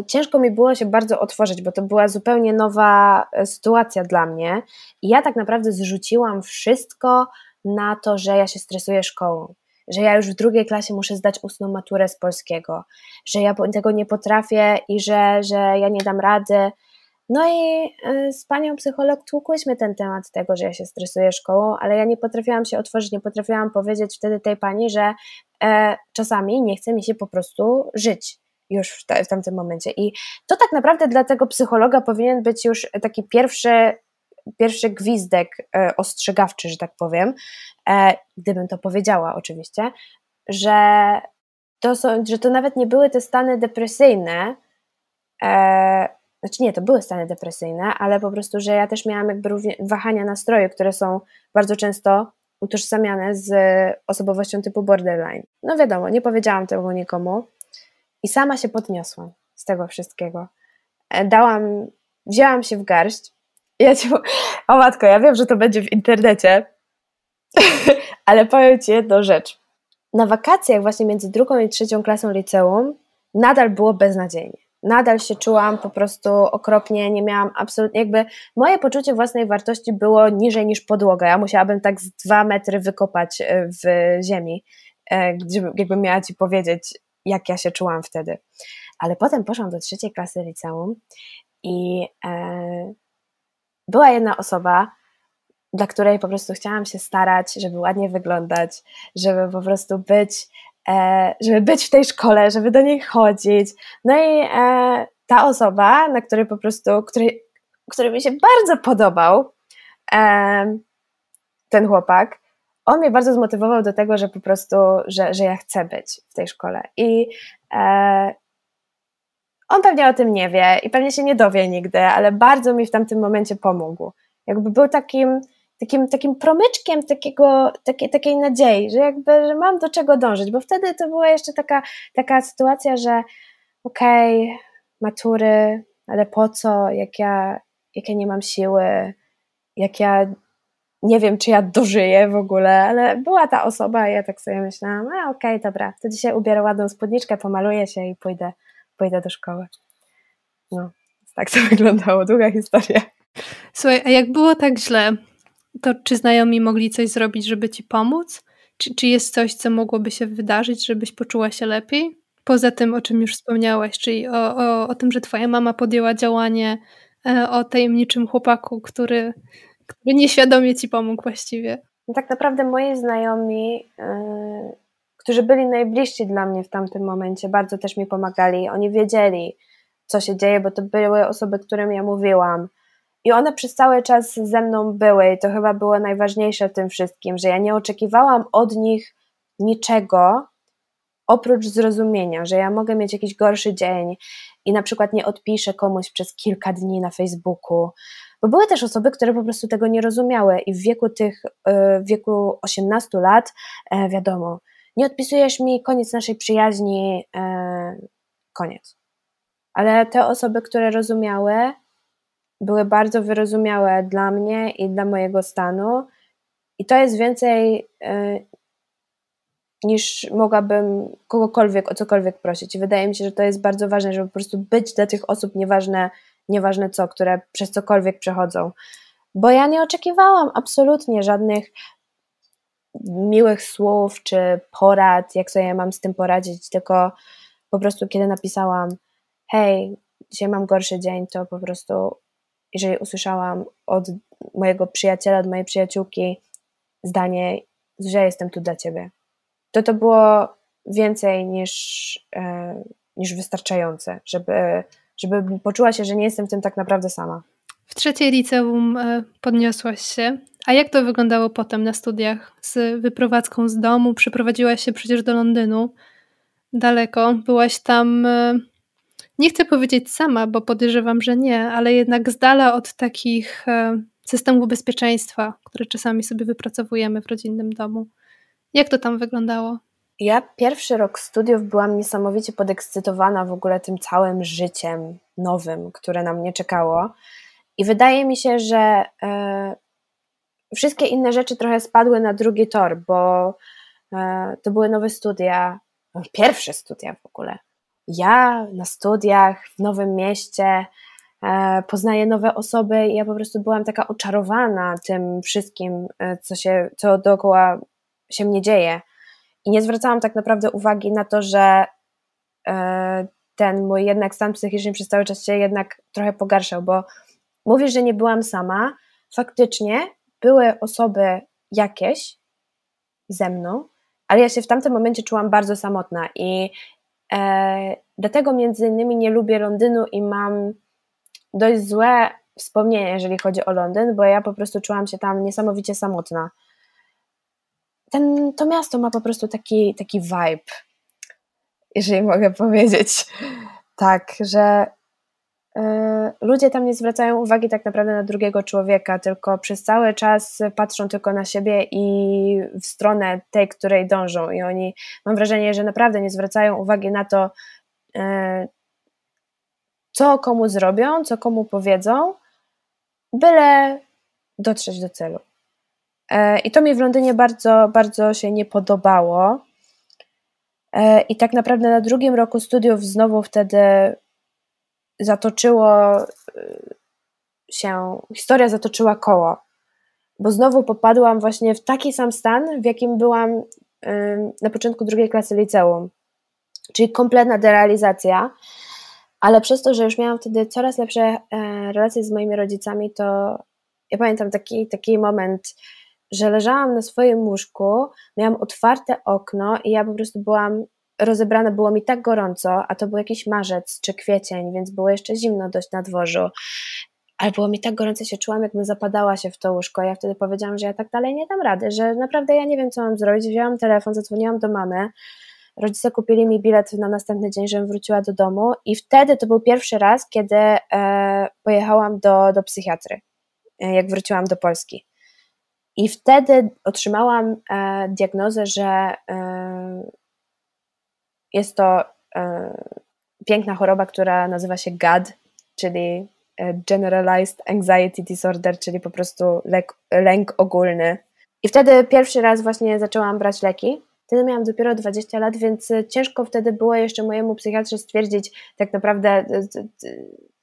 [0.08, 4.62] ciężko mi było się bardzo otworzyć, bo to była zupełnie nowa y, sytuacja dla mnie.
[5.02, 7.28] I ja tak naprawdę zrzuciłam wszystko
[7.66, 9.54] na to, że ja się stresuję szkołą
[9.88, 12.84] że ja już w drugiej klasie muszę zdać ustną maturę z polskiego,
[13.26, 16.72] że ja tego nie potrafię i że, że ja nie dam rady.
[17.30, 21.76] No i y, z panią psycholog tłukłyśmy ten temat tego, że ja się stresuję szkołą,
[21.80, 25.14] ale ja nie potrafiłam się otworzyć, nie potrafiłam powiedzieć wtedy tej pani, że
[25.64, 28.40] e, czasami nie chce mi się po prostu żyć.
[28.70, 29.92] już w, w tamtym momencie.
[29.98, 30.12] I
[30.48, 33.94] to tak naprawdę dla tego psychologa powinien być już taki pierwszy,
[34.58, 37.34] pierwszy gwizdek e, ostrzegawczy, że tak powiem,
[37.90, 39.92] e, gdybym to powiedziała oczywiście,
[40.50, 40.72] że
[41.80, 44.56] to, są, że to nawet nie były te stany depresyjne,
[45.44, 46.10] e,
[46.44, 50.26] znaczy nie, to były stany depresyjne, ale po prostu, że ja też miałam jakby wahania
[50.26, 51.20] nastroju, które są
[51.54, 52.32] bardzo często
[52.62, 53.52] utożsamiane z
[54.08, 55.44] osobowością typu borderline.
[55.64, 57.48] No wiadomo, nie powiedziałam tego nikomu
[58.24, 60.48] i sama się podniosłam z tego wszystkiego.
[61.26, 61.88] Dałam,
[62.26, 63.35] wzięłam się w garść.
[63.80, 64.10] Ja ci,
[64.68, 66.66] o matko, ja wiem, że to będzie w internecie,
[68.26, 69.60] ale powiem ci jedną rzecz.
[70.14, 72.94] Na wakacjach właśnie między drugą i trzecią klasą liceum
[73.34, 79.14] nadal było beznadziejnie nadal się czułam po prostu okropnie, nie miałam absolutnie, jakby moje poczucie
[79.14, 81.28] własnej wartości było niżej niż podłoga.
[81.28, 83.88] Ja musiałabym tak z dwa metry wykopać e, w
[84.26, 84.64] ziemi,
[85.12, 85.38] e,
[85.78, 86.94] jakbym miała ci powiedzieć,
[87.26, 88.38] jak ja się czułam wtedy.
[89.00, 90.96] Ale potem poszłam do trzeciej klasy liceum
[91.64, 92.55] i e,
[93.96, 94.92] była jedna osoba,
[95.74, 98.84] dla której po prostu chciałam się starać, żeby ładnie wyglądać,
[99.16, 100.48] żeby po prostu być
[100.90, 103.70] E, żeby być w tej szkole, żeby do niej chodzić.
[104.04, 107.40] No i e, ta osoba, na której po prostu, który,
[107.92, 109.54] który mi się bardzo podobał,
[110.14, 110.78] e,
[111.70, 112.40] ten chłopak,
[112.86, 114.76] on mnie bardzo zmotywował do tego, że po prostu,
[115.08, 116.82] że, że ja chcę być w tej szkole.
[116.98, 117.30] I
[119.68, 122.86] on pewnie o tym nie wie i pewnie się nie dowie nigdy, ale bardzo mi
[122.86, 124.12] w tamtym momencie pomógł.
[124.48, 125.42] Jakby był takim
[125.80, 127.74] takim, takim promyczkiem takiego,
[128.12, 131.82] takiej, nadziei, że jakby że mam do czego dążyć, bo wtedy to była jeszcze taka,
[132.14, 133.24] taka sytuacja, że
[133.84, 134.58] okej, okay,
[135.02, 137.60] matury, ale po co, jak ja,
[137.96, 139.14] jak ja nie mam siły,
[139.76, 140.34] jak ja
[141.04, 144.62] nie wiem, czy ja dożyję w ogóle, ale była ta osoba i ja tak sobie
[144.62, 148.52] myślałam, a okej, okay, dobra, to dzisiaj ubiorę ładną spódniczkę, pomaluję się i pójdę,
[148.98, 149.68] pójdę do szkoły.
[150.72, 150.92] No,
[151.36, 153.02] tak to wyglądało, długa historia.
[153.74, 155.12] Słuchaj, a jak było tak źle,
[155.82, 158.44] to czy znajomi mogli coś zrobić, żeby ci pomóc?
[158.78, 162.20] Czy, czy jest coś, co mogłoby się wydarzyć, żebyś poczuła się lepiej?
[162.44, 166.14] Poza tym, o czym już wspomniałaś, czyli o, o, o tym, że twoja mama podjęła
[166.14, 166.78] działanie
[167.26, 169.34] e, o tajemniczym chłopaku, który,
[169.88, 171.82] który nieświadomie ci pomógł właściwie.
[172.08, 174.06] No tak naprawdę moi znajomi, yy,
[175.26, 178.70] którzy byli najbliżsi dla mnie w tamtym momencie, bardzo też mi pomagali.
[178.70, 179.58] Oni wiedzieli,
[180.06, 182.68] co się dzieje, bo to były osoby, którym ja mówiłam.
[183.24, 186.90] I one przez cały czas ze mną były, i to chyba było najważniejsze w tym
[186.90, 189.16] wszystkim, że ja nie oczekiwałam od nich
[189.60, 190.48] niczego
[191.28, 194.16] oprócz zrozumienia, że ja mogę mieć jakiś gorszy dzień
[194.66, 197.90] i na przykład nie odpiszę komuś przez kilka dni na Facebooku.
[198.42, 202.00] Bo były też osoby, które po prostu tego nie rozumiały i w wieku tych, e,
[202.00, 203.54] w wieku 18 lat,
[203.92, 204.60] e, wiadomo,
[204.98, 207.96] nie odpisujesz mi, koniec naszej przyjaźni, e,
[208.54, 208.98] koniec.
[209.74, 211.74] Ale te osoby, które rozumiały,
[212.62, 216.08] były bardzo wyrozumiałe dla mnie i dla mojego stanu.
[216.80, 218.46] I to jest więcej y,
[219.84, 222.76] niż mogłabym kogokolwiek o cokolwiek prosić.
[222.76, 225.30] I wydaje mi się, że to jest bardzo ważne, żeby po prostu być dla tych
[225.30, 226.10] osób, nieważne,
[226.50, 228.72] nieważne co, które przez cokolwiek przechodzą.
[229.36, 231.66] Bo ja nie oczekiwałam absolutnie żadnych
[233.04, 237.12] miłych słów czy porad, jak sobie mam z tym poradzić, tylko
[237.70, 238.90] po prostu kiedy napisałam
[239.52, 239.98] hej,
[240.32, 242.18] dzisiaj mam gorszy dzień, to po prostu
[242.74, 244.12] jeżeli usłyszałam od
[244.54, 246.42] mojego przyjaciela, od mojej przyjaciółki
[247.04, 247.62] zdanie,
[248.00, 249.12] że jestem tu dla ciebie,
[249.72, 250.48] to to było
[250.86, 252.84] więcej niż, e,
[253.18, 254.84] niż wystarczające, żeby,
[255.18, 257.44] żeby poczuła się, że nie jestem w tym tak naprawdę sama.
[257.86, 260.38] W trzeciej liceum e, podniosłaś się.
[260.66, 262.54] A jak to wyglądało potem na studiach?
[262.62, 265.94] Z wyprowadzką z domu, przeprowadziłaś się przecież do Londynu
[266.74, 267.34] daleko.
[267.34, 268.60] Byłaś tam e,
[269.40, 274.02] nie chcę powiedzieć sama, bo podejrzewam, że nie, ale jednak z dala od takich e,
[274.26, 278.08] systemów bezpieczeństwa, które czasami sobie wypracowujemy w rodzinnym domu.
[278.74, 279.80] Jak to tam wyglądało?
[280.20, 286.34] Ja pierwszy rok studiów byłam niesamowicie podekscytowana w ogóle tym całym życiem nowym, które na
[286.34, 287.14] mnie czekało.
[287.78, 289.76] I wydaje mi się, że e,
[290.76, 293.50] wszystkie inne rzeczy trochę spadły na drugi tor, bo
[294.14, 295.80] e, to były nowe studia,
[296.34, 297.58] pierwsze studia w ogóle
[298.08, 300.86] ja na studiach w nowym mieście
[301.44, 306.56] e, poznaję nowe osoby i ja po prostu byłam taka oczarowana tym wszystkim, e, co
[306.56, 307.80] się, co dookoła
[308.32, 309.02] się mnie dzieje.
[309.66, 311.86] I nie zwracałam tak naprawdę uwagi na to, że
[313.56, 317.04] ten mój jednak stan psychiczny przez cały czas się jednak trochę pogarszał, bo
[317.66, 318.98] mówisz, że nie byłam sama.
[319.36, 320.08] Faktycznie
[320.46, 321.42] były osoby
[321.72, 322.38] jakieś
[323.30, 323.88] ze mną,
[324.28, 326.70] ale ja się w tamtym momencie czułam bardzo samotna i
[327.34, 330.74] E, dlatego między innymi nie lubię Londynu i mam
[331.54, 332.30] dość złe
[332.60, 336.50] wspomnienia, jeżeli chodzi o Londyn, bo ja po prostu czułam się tam niesamowicie samotna.
[338.12, 340.72] Ten, to miasto ma po prostu taki, taki vibe,
[341.96, 343.26] jeżeli mogę powiedzieć.
[343.96, 344.86] Tak, że
[346.42, 351.08] ludzie tam nie zwracają uwagi tak naprawdę na drugiego człowieka, tylko przez cały czas patrzą
[351.08, 354.52] tylko na siebie i w stronę tej, której dążą.
[354.52, 354.96] I oni,
[355.26, 357.52] mam wrażenie, że naprawdę nie zwracają uwagi na to,
[358.16, 358.20] y,
[360.12, 362.34] co komu zrobią, co komu powiedzą,
[363.34, 364.00] byle
[364.60, 365.40] dotrzeć do celu.
[366.32, 369.66] E, I to mi w Londynie bardzo, bardzo się nie podobało.
[370.94, 373.78] E, I tak naprawdę na drugim roku studiów znowu wtedy
[375.20, 376.26] zatoczyło e,
[377.72, 379.58] się, historia zatoczyła koło,
[380.40, 383.64] bo znowu popadłam właśnie w taki sam stan, w jakim byłam
[384.62, 386.10] na początku drugiej klasy liceum,
[386.94, 388.52] czyli kompletna derealizacja,
[389.40, 391.38] ale przez to, że już miałam wtedy coraz lepsze
[391.94, 393.24] relacje z moimi rodzicami, to
[394.12, 395.76] ja pamiętam taki, taki moment,
[396.32, 398.06] że leżałam na swoim łóżku,
[398.38, 400.86] miałam otwarte okno i ja po prostu byłam
[401.22, 405.36] rozebrana, było mi tak gorąco, a to był jakiś marzec czy kwiecień, więc było jeszcze
[405.36, 406.50] zimno dość na dworzu.
[407.38, 410.02] Ale było mi tak gorąco, się czułam, jakbym zapadała się w to łóżko.
[410.02, 412.92] Ja wtedy powiedziałam, że ja tak dalej nie dam rady, że naprawdę ja nie wiem,
[412.92, 413.48] co mam zrobić.
[413.48, 415.10] Wzięłam telefon, zadzwoniłam do mamy.
[415.78, 419.60] Rodzice kupili mi bilet na następny dzień, żebym wróciła do domu, i wtedy to był
[419.60, 420.80] pierwszy raz, kiedy e,
[421.64, 423.20] pojechałam do, do psychiatry,
[423.80, 425.06] e, jak wróciłam do Polski.
[425.98, 430.12] I wtedy otrzymałam e, diagnozę, że e,
[431.56, 432.04] jest to
[432.36, 432.74] e,
[433.46, 435.34] piękna choroba, która nazywa się GAD,
[435.76, 436.28] czyli
[436.58, 441.18] e, Generalized Anxiety Disorder, czyli po prostu lek, lęk ogólny.
[441.64, 444.02] I wtedy pierwszy raz właśnie zaczęłam brać leki.
[444.28, 449.30] Wtedy miałam dopiero 20 lat, więc ciężko wtedy było jeszcze mojemu psychiatrze stwierdzić tak naprawdę,
[449.30, 449.46] e,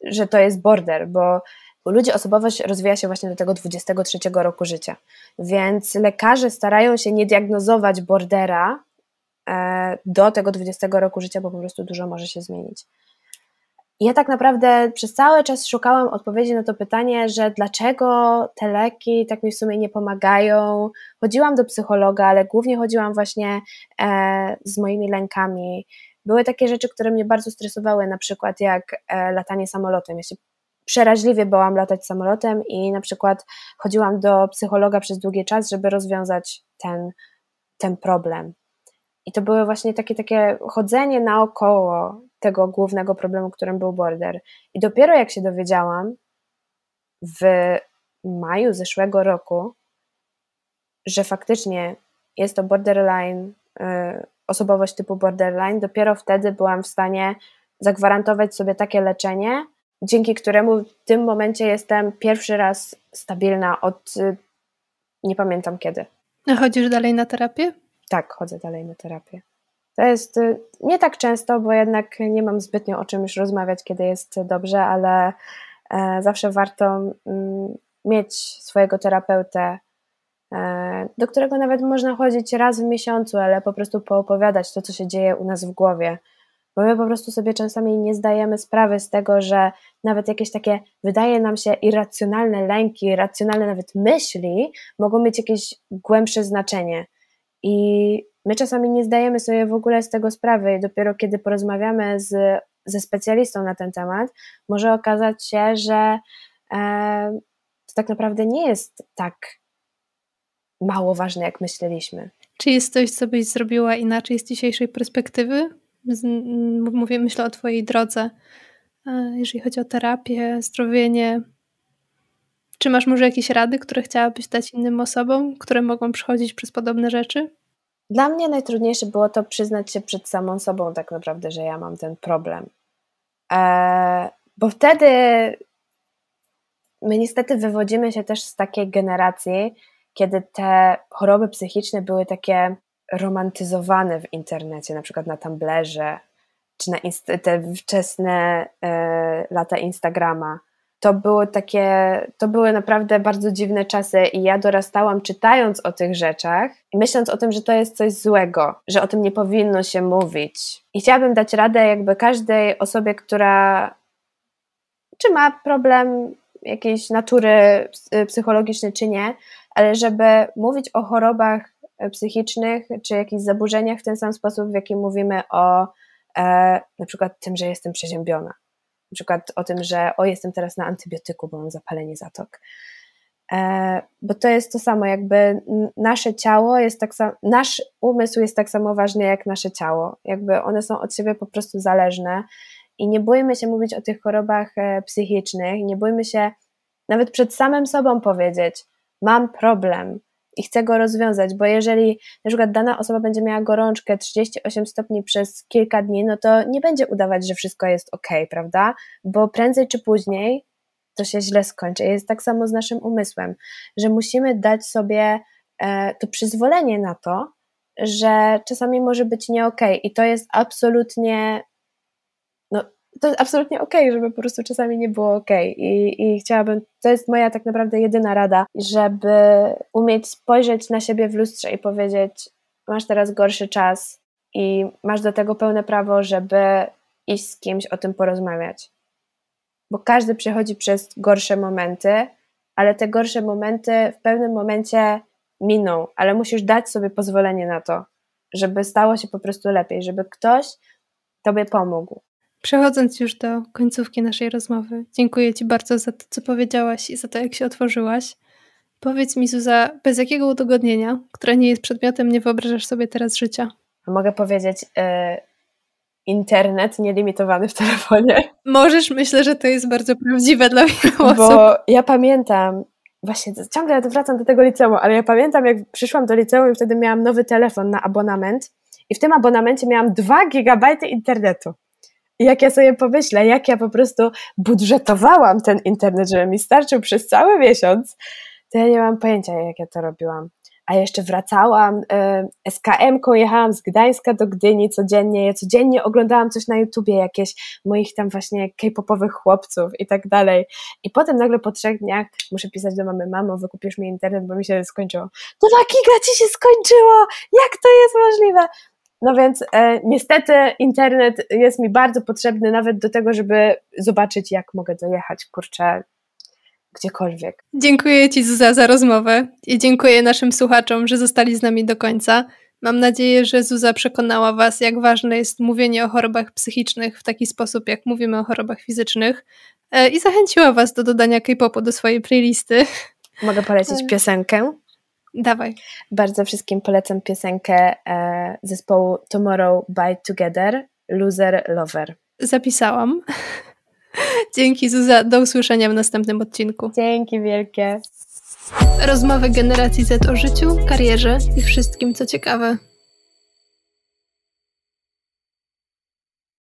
[0.05, 1.41] że to jest border, bo
[1.85, 4.97] u ludzi osobowość rozwija się właśnie do tego 23 roku życia.
[5.39, 8.85] Więc lekarze starają się nie diagnozować bordera
[10.07, 12.87] do tego 20 roku życia, bo po prostu dużo może się zmienić.
[14.01, 19.27] Ja tak naprawdę przez cały czas szukałam odpowiedzi na to pytanie, że dlaczego te leki
[19.27, 20.91] tak mi w sumie nie pomagają.
[21.21, 23.61] Chodziłam do psychologa, ale głównie chodziłam właśnie
[24.01, 25.87] e, z moimi lękami.
[26.25, 30.17] Były takie rzeczy, które mnie bardzo stresowały, na przykład jak e, latanie samolotem.
[30.17, 30.37] Ja się
[30.85, 33.45] przeraźliwie bałam latać samolotem i na przykład
[33.79, 37.11] chodziłam do psychologa przez długi czas, żeby rozwiązać ten,
[37.79, 38.53] ten problem.
[39.27, 44.41] I to było właśnie takie, takie chodzenie naokoło tego głównego problemu, którym był border.
[44.75, 46.15] I dopiero jak się dowiedziałam
[47.23, 47.45] w
[48.25, 49.75] maju zeszłego roku,
[51.07, 51.97] że faktycznie
[52.37, 53.85] jest to borderline, y,
[54.47, 57.35] osobowość typu borderline, dopiero wtedy byłam w stanie
[57.81, 59.67] zagwarantować sobie takie leczenie,
[60.03, 64.37] dzięki któremu w tym momencie jestem pierwszy raz stabilna od y,
[65.25, 66.07] nie pamiętam kiedy.
[66.49, 67.73] A chodzisz dalej na terapię?
[68.13, 69.41] Tak, chodzę dalej na terapię.
[69.97, 73.85] To jest y, nie tak często, bo jednak nie mam zbytnio o czym już rozmawiać,
[73.85, 75.33] kiedy jest dobrze, ale
[75.91, 76.85] e, zawsze warto
[77.27, 79.79] mm, mieć swojego terapeutę,
[80.55, 84.93] e, do którego nawet można chodzić raz w miesiącu, ale po prostu poopowiadać to, co
[84.93, 86.19] się dzieje u nas w głowie
[86.77, 89.73] bo my po prostu sobie czasami nie zdajemy sprawy z tego, że
[90.05, 96.45] nawet jakieś takie, wydaje nam się, irracjonalne lęki, racjonalne nawet myśli mogą mieć jakieś głębsze
[96.45, 97.07] znaczenie.
[97.63, 102.21] I my czasami nie zdajemy sobie w ogóle z tego sprawy, i dopiero kiedy porozmawiamy
[102.21, 104.31] z, ze specjalistą na ten temat,
[104.69, 106.19] może okazać się, że
[106.73, 107.39] e,
[107.87, 109.35] to tak naprawdę nie jest tak
[110.81, 112.31] mało ważne, jak myśleliśmy.
[112.59, 115.69] Czy jest coś, co byś zrobiła inaczej z dzisiejszej perspektywy?
[116.93, 118.31] mówię, myślę o Twojej drodze,
[119.07, 121.43] e, jeżeli chodzi o terapię, zdrowienie.
[122.83, 127.11] Czy masz może jakieś rady, które chciałabyś dać innym osobom, które mogą przychodzić przez podobne
[127.11, 127.51] rzeczy?
[128.11, 131.97] Dla mnie najtrudniejsze było to przyznać się przed samą sobą, tak naprawdę, że ja mam
[131.97, 132.67] ten problem.
[133.51, 134.29] Eee,
[134.59, 135.07] bo wtedy
[137.03, 139.75] my niestety wywodzimy się też z takiej generacji,
[140.15, 142.77] kiedy te choroby psychiczne były takie
[143.13, 146.19] romantyzowane w internecie, na przykład na Tumblerze,
[146.77, 146.99] czy na
[147.43, 150.59] te wczesne e, lata Instagrama.
[151.03, 151.87] To były takie,
[152.39, 157.29] to były naprawdę bardzo dziwne czasy i ja dorastałam czytając o tych rzeczach i myśląc
[157.29, 160.85] o tym, że to jest coś złego, że o tym nie powinno się mówić.
[160.95, 163.95] I chciałabym dać radę jakby każdej osobie, która
[165.19, 167.89] czy ma problem jakiejś natury
[168.27, 169.35] psychologicznej, czy nie,
[169.75, 171.73] ale żeby mówić o chorobach
[172.13, 175.87] psychicznych czy jakichś zaburzeniach w ten sam sposób, w jaki mówimy o
[176.39, 178.55] e, na przykład tym, że jestem przeziębiona.
[179.13, 182.61] Na przykład o tym, że o, jestem teraz na antybiotyku, bo mam zapalenie zatok.
[183.53, 185.63] E, bo to jest to samo, jakby
[185.97, 190.17] nasze ciało jest tak samo, nasz umysł jest tak samo ważny jak nasze ciało.
[190.25, 192.45] Jakby one są od siebie po prostu zależne
[192.99, 196.51] i nie bójmy się mówić o tych chorobach e, psychicznych, nie bójmy się
[197.09, 198.85] nawet przed samym sobą powiedzieć,
[199.23, 200.21] mam problem
[200.57, 205.23] i chcę go rozwiązać, bo jeżeli na przykład dana osoba będzie miała gorączkę 38 stopni
[205.23, 208.95] przez kilka dni, no to nie będzie udawać, że wszystko jest ok, prawda?
[209.25, 210.67] Bo prędzej czy później
[211.15, 212.05] to się źle skończy.
[212.05, 213.55] Jest tak samo z naszym umysłem,
[213.97, 215.41] że musimy dać sobie
[215.79, 217.53] e, to przyzwolenie na to,
[217.99, 221.63] że czasami może być nie ok i to jest absolutnie
[222.71, 222.85] no,
[223.21, 225.73] to jest absolutnie okej, okay, żeby po prostu czasami nie było okej.
[225.73, 225.85] Okay.
[225.85, 229.29] I, I chciałabym, to jest moja tak naprawdę jedyna rada, żeby
[229.93, 232.51] umieć spojrzeć na siebie w lustrze i powiedzieć:
[232.89, 234.23] Masz teraz gorszy czas
[234.55, 236.87] i masz do tego pełne prawo, żeby
[237.27, 238.91] iść z kimś o tym porozmawiać.
[239.91, 242.27] Bo każdy przechodzi przez gorsze momenty,
[242.77, 245.21] ale te gorsze momenty w pewnym momencie
[245.61, 248.05] miną, ale musisz dać sobie pozwolenie na to,
[248.55, 250.67] żeby stało się po prostu lepiej, żeby ktoś
[251.43, 252.23] tobie pomógł.
[252.63, 257.29] Przechodząc już do końcówki naszej rozmowy, dziękuję Ci bardzo za to, co powiedziałaś i za
[257.29, 258.37] to, jak się otworzyłaś.
[259.01, 263.69] Powiedz mi, Zuza, bez jakiego udogodnienia, które nie jest przedmiotem, nie wyobrażasz sobie teraz życia?
[264.07, 265.03] Mogę powiedzieć, yy,
[266.27, 268.43] internet nielimitowany w telefonie.
[268.65, 271.37] Możesz, myślę, że to jest bardzo prawdziwe dla wielu osób.
[271.37, 272.85] Bo ja pamiętam,
[273.23, 276.97] właśnie ciągle wracam do tego liceum, ale ja pamiętam, jak przyszłam do liceum i wtedy
[276.97, 278.71] miałam nowy telefon na abonament
[279.11, 281.75] i w tym abonamencie miałam 2 gigabajty internetu.
[282.39, 287.27] Jak ja sobie pomyślę, jak ja po prostu budżetowałam ten internet, żeby mi starczył przez
[287.27, 288.17] cały miesiąc,
[288.73, 290.49] to ja nie mam pojęcia, jak ja to robiłam.
[290.87, 295.47] A jeszcze wracałam y, SKM-ką, jechałam z Gdańska do Gdyni codziennie.
[295.47, 300.65] Ja codziennie oglądałam coś na YouTubie, jakieś moich tam właśnie k-popowych chłopców i tak dalej.
[301.03, 304.55] I potem nagle po trzech dniach muszę pisać do mamy, mamo, wykupisz mi internet, bo
[304.55, 305.29] mi się skończyło.
[305.61, 307.27] To na giga ci się skończyło!
[307.53, 308.67] Jak to jest możliwe?
[309.23, 314.75] No więc e, niestety internet jest mi bardzo potrzebny nawet do tego, żeby zobaczyć, jak
[314.75, 316.03] mogę dojechać, kurczę,
[316.95, 317.65] gdziekolwiek.
[317.75, 322.45] Dziękuję Ci Zuza za rozmowę i dziękuję naszym słuchaczom, że zostali z nami do końca.
[322.83, 327.47] Mam nadzieję, że Zuza przekonała Was, jak ważne jest mówienie o chorobach psychicznych w taki
[327.47, 329.45] sposób, jak mówimy o chorobach fizycznych
[329.91, 332.87] e, i zachęciła Was do dodania K-popu do swojej playlisty.
[333.43, 334.07] Mogę polecić e.
[334.07, 334.73] piosenkę?
[335.35, 335.75] Dawaj.
[336.11, 342.15] Bardzo wszystkim polecam piosenkę e, zespołu Tomorrow by Together, Loser Lover.
[342.39, 343.21] Zapisałam.
[344.57, 346.91] Dzięki Zuza, do usłyszenia w następnym odcinku.
[346.97, 348.01] Dzięki wielkie.
[349.07, 352.77] Rozmowy generacji Z o życiu, karierze i wszystkim, co ciekawe.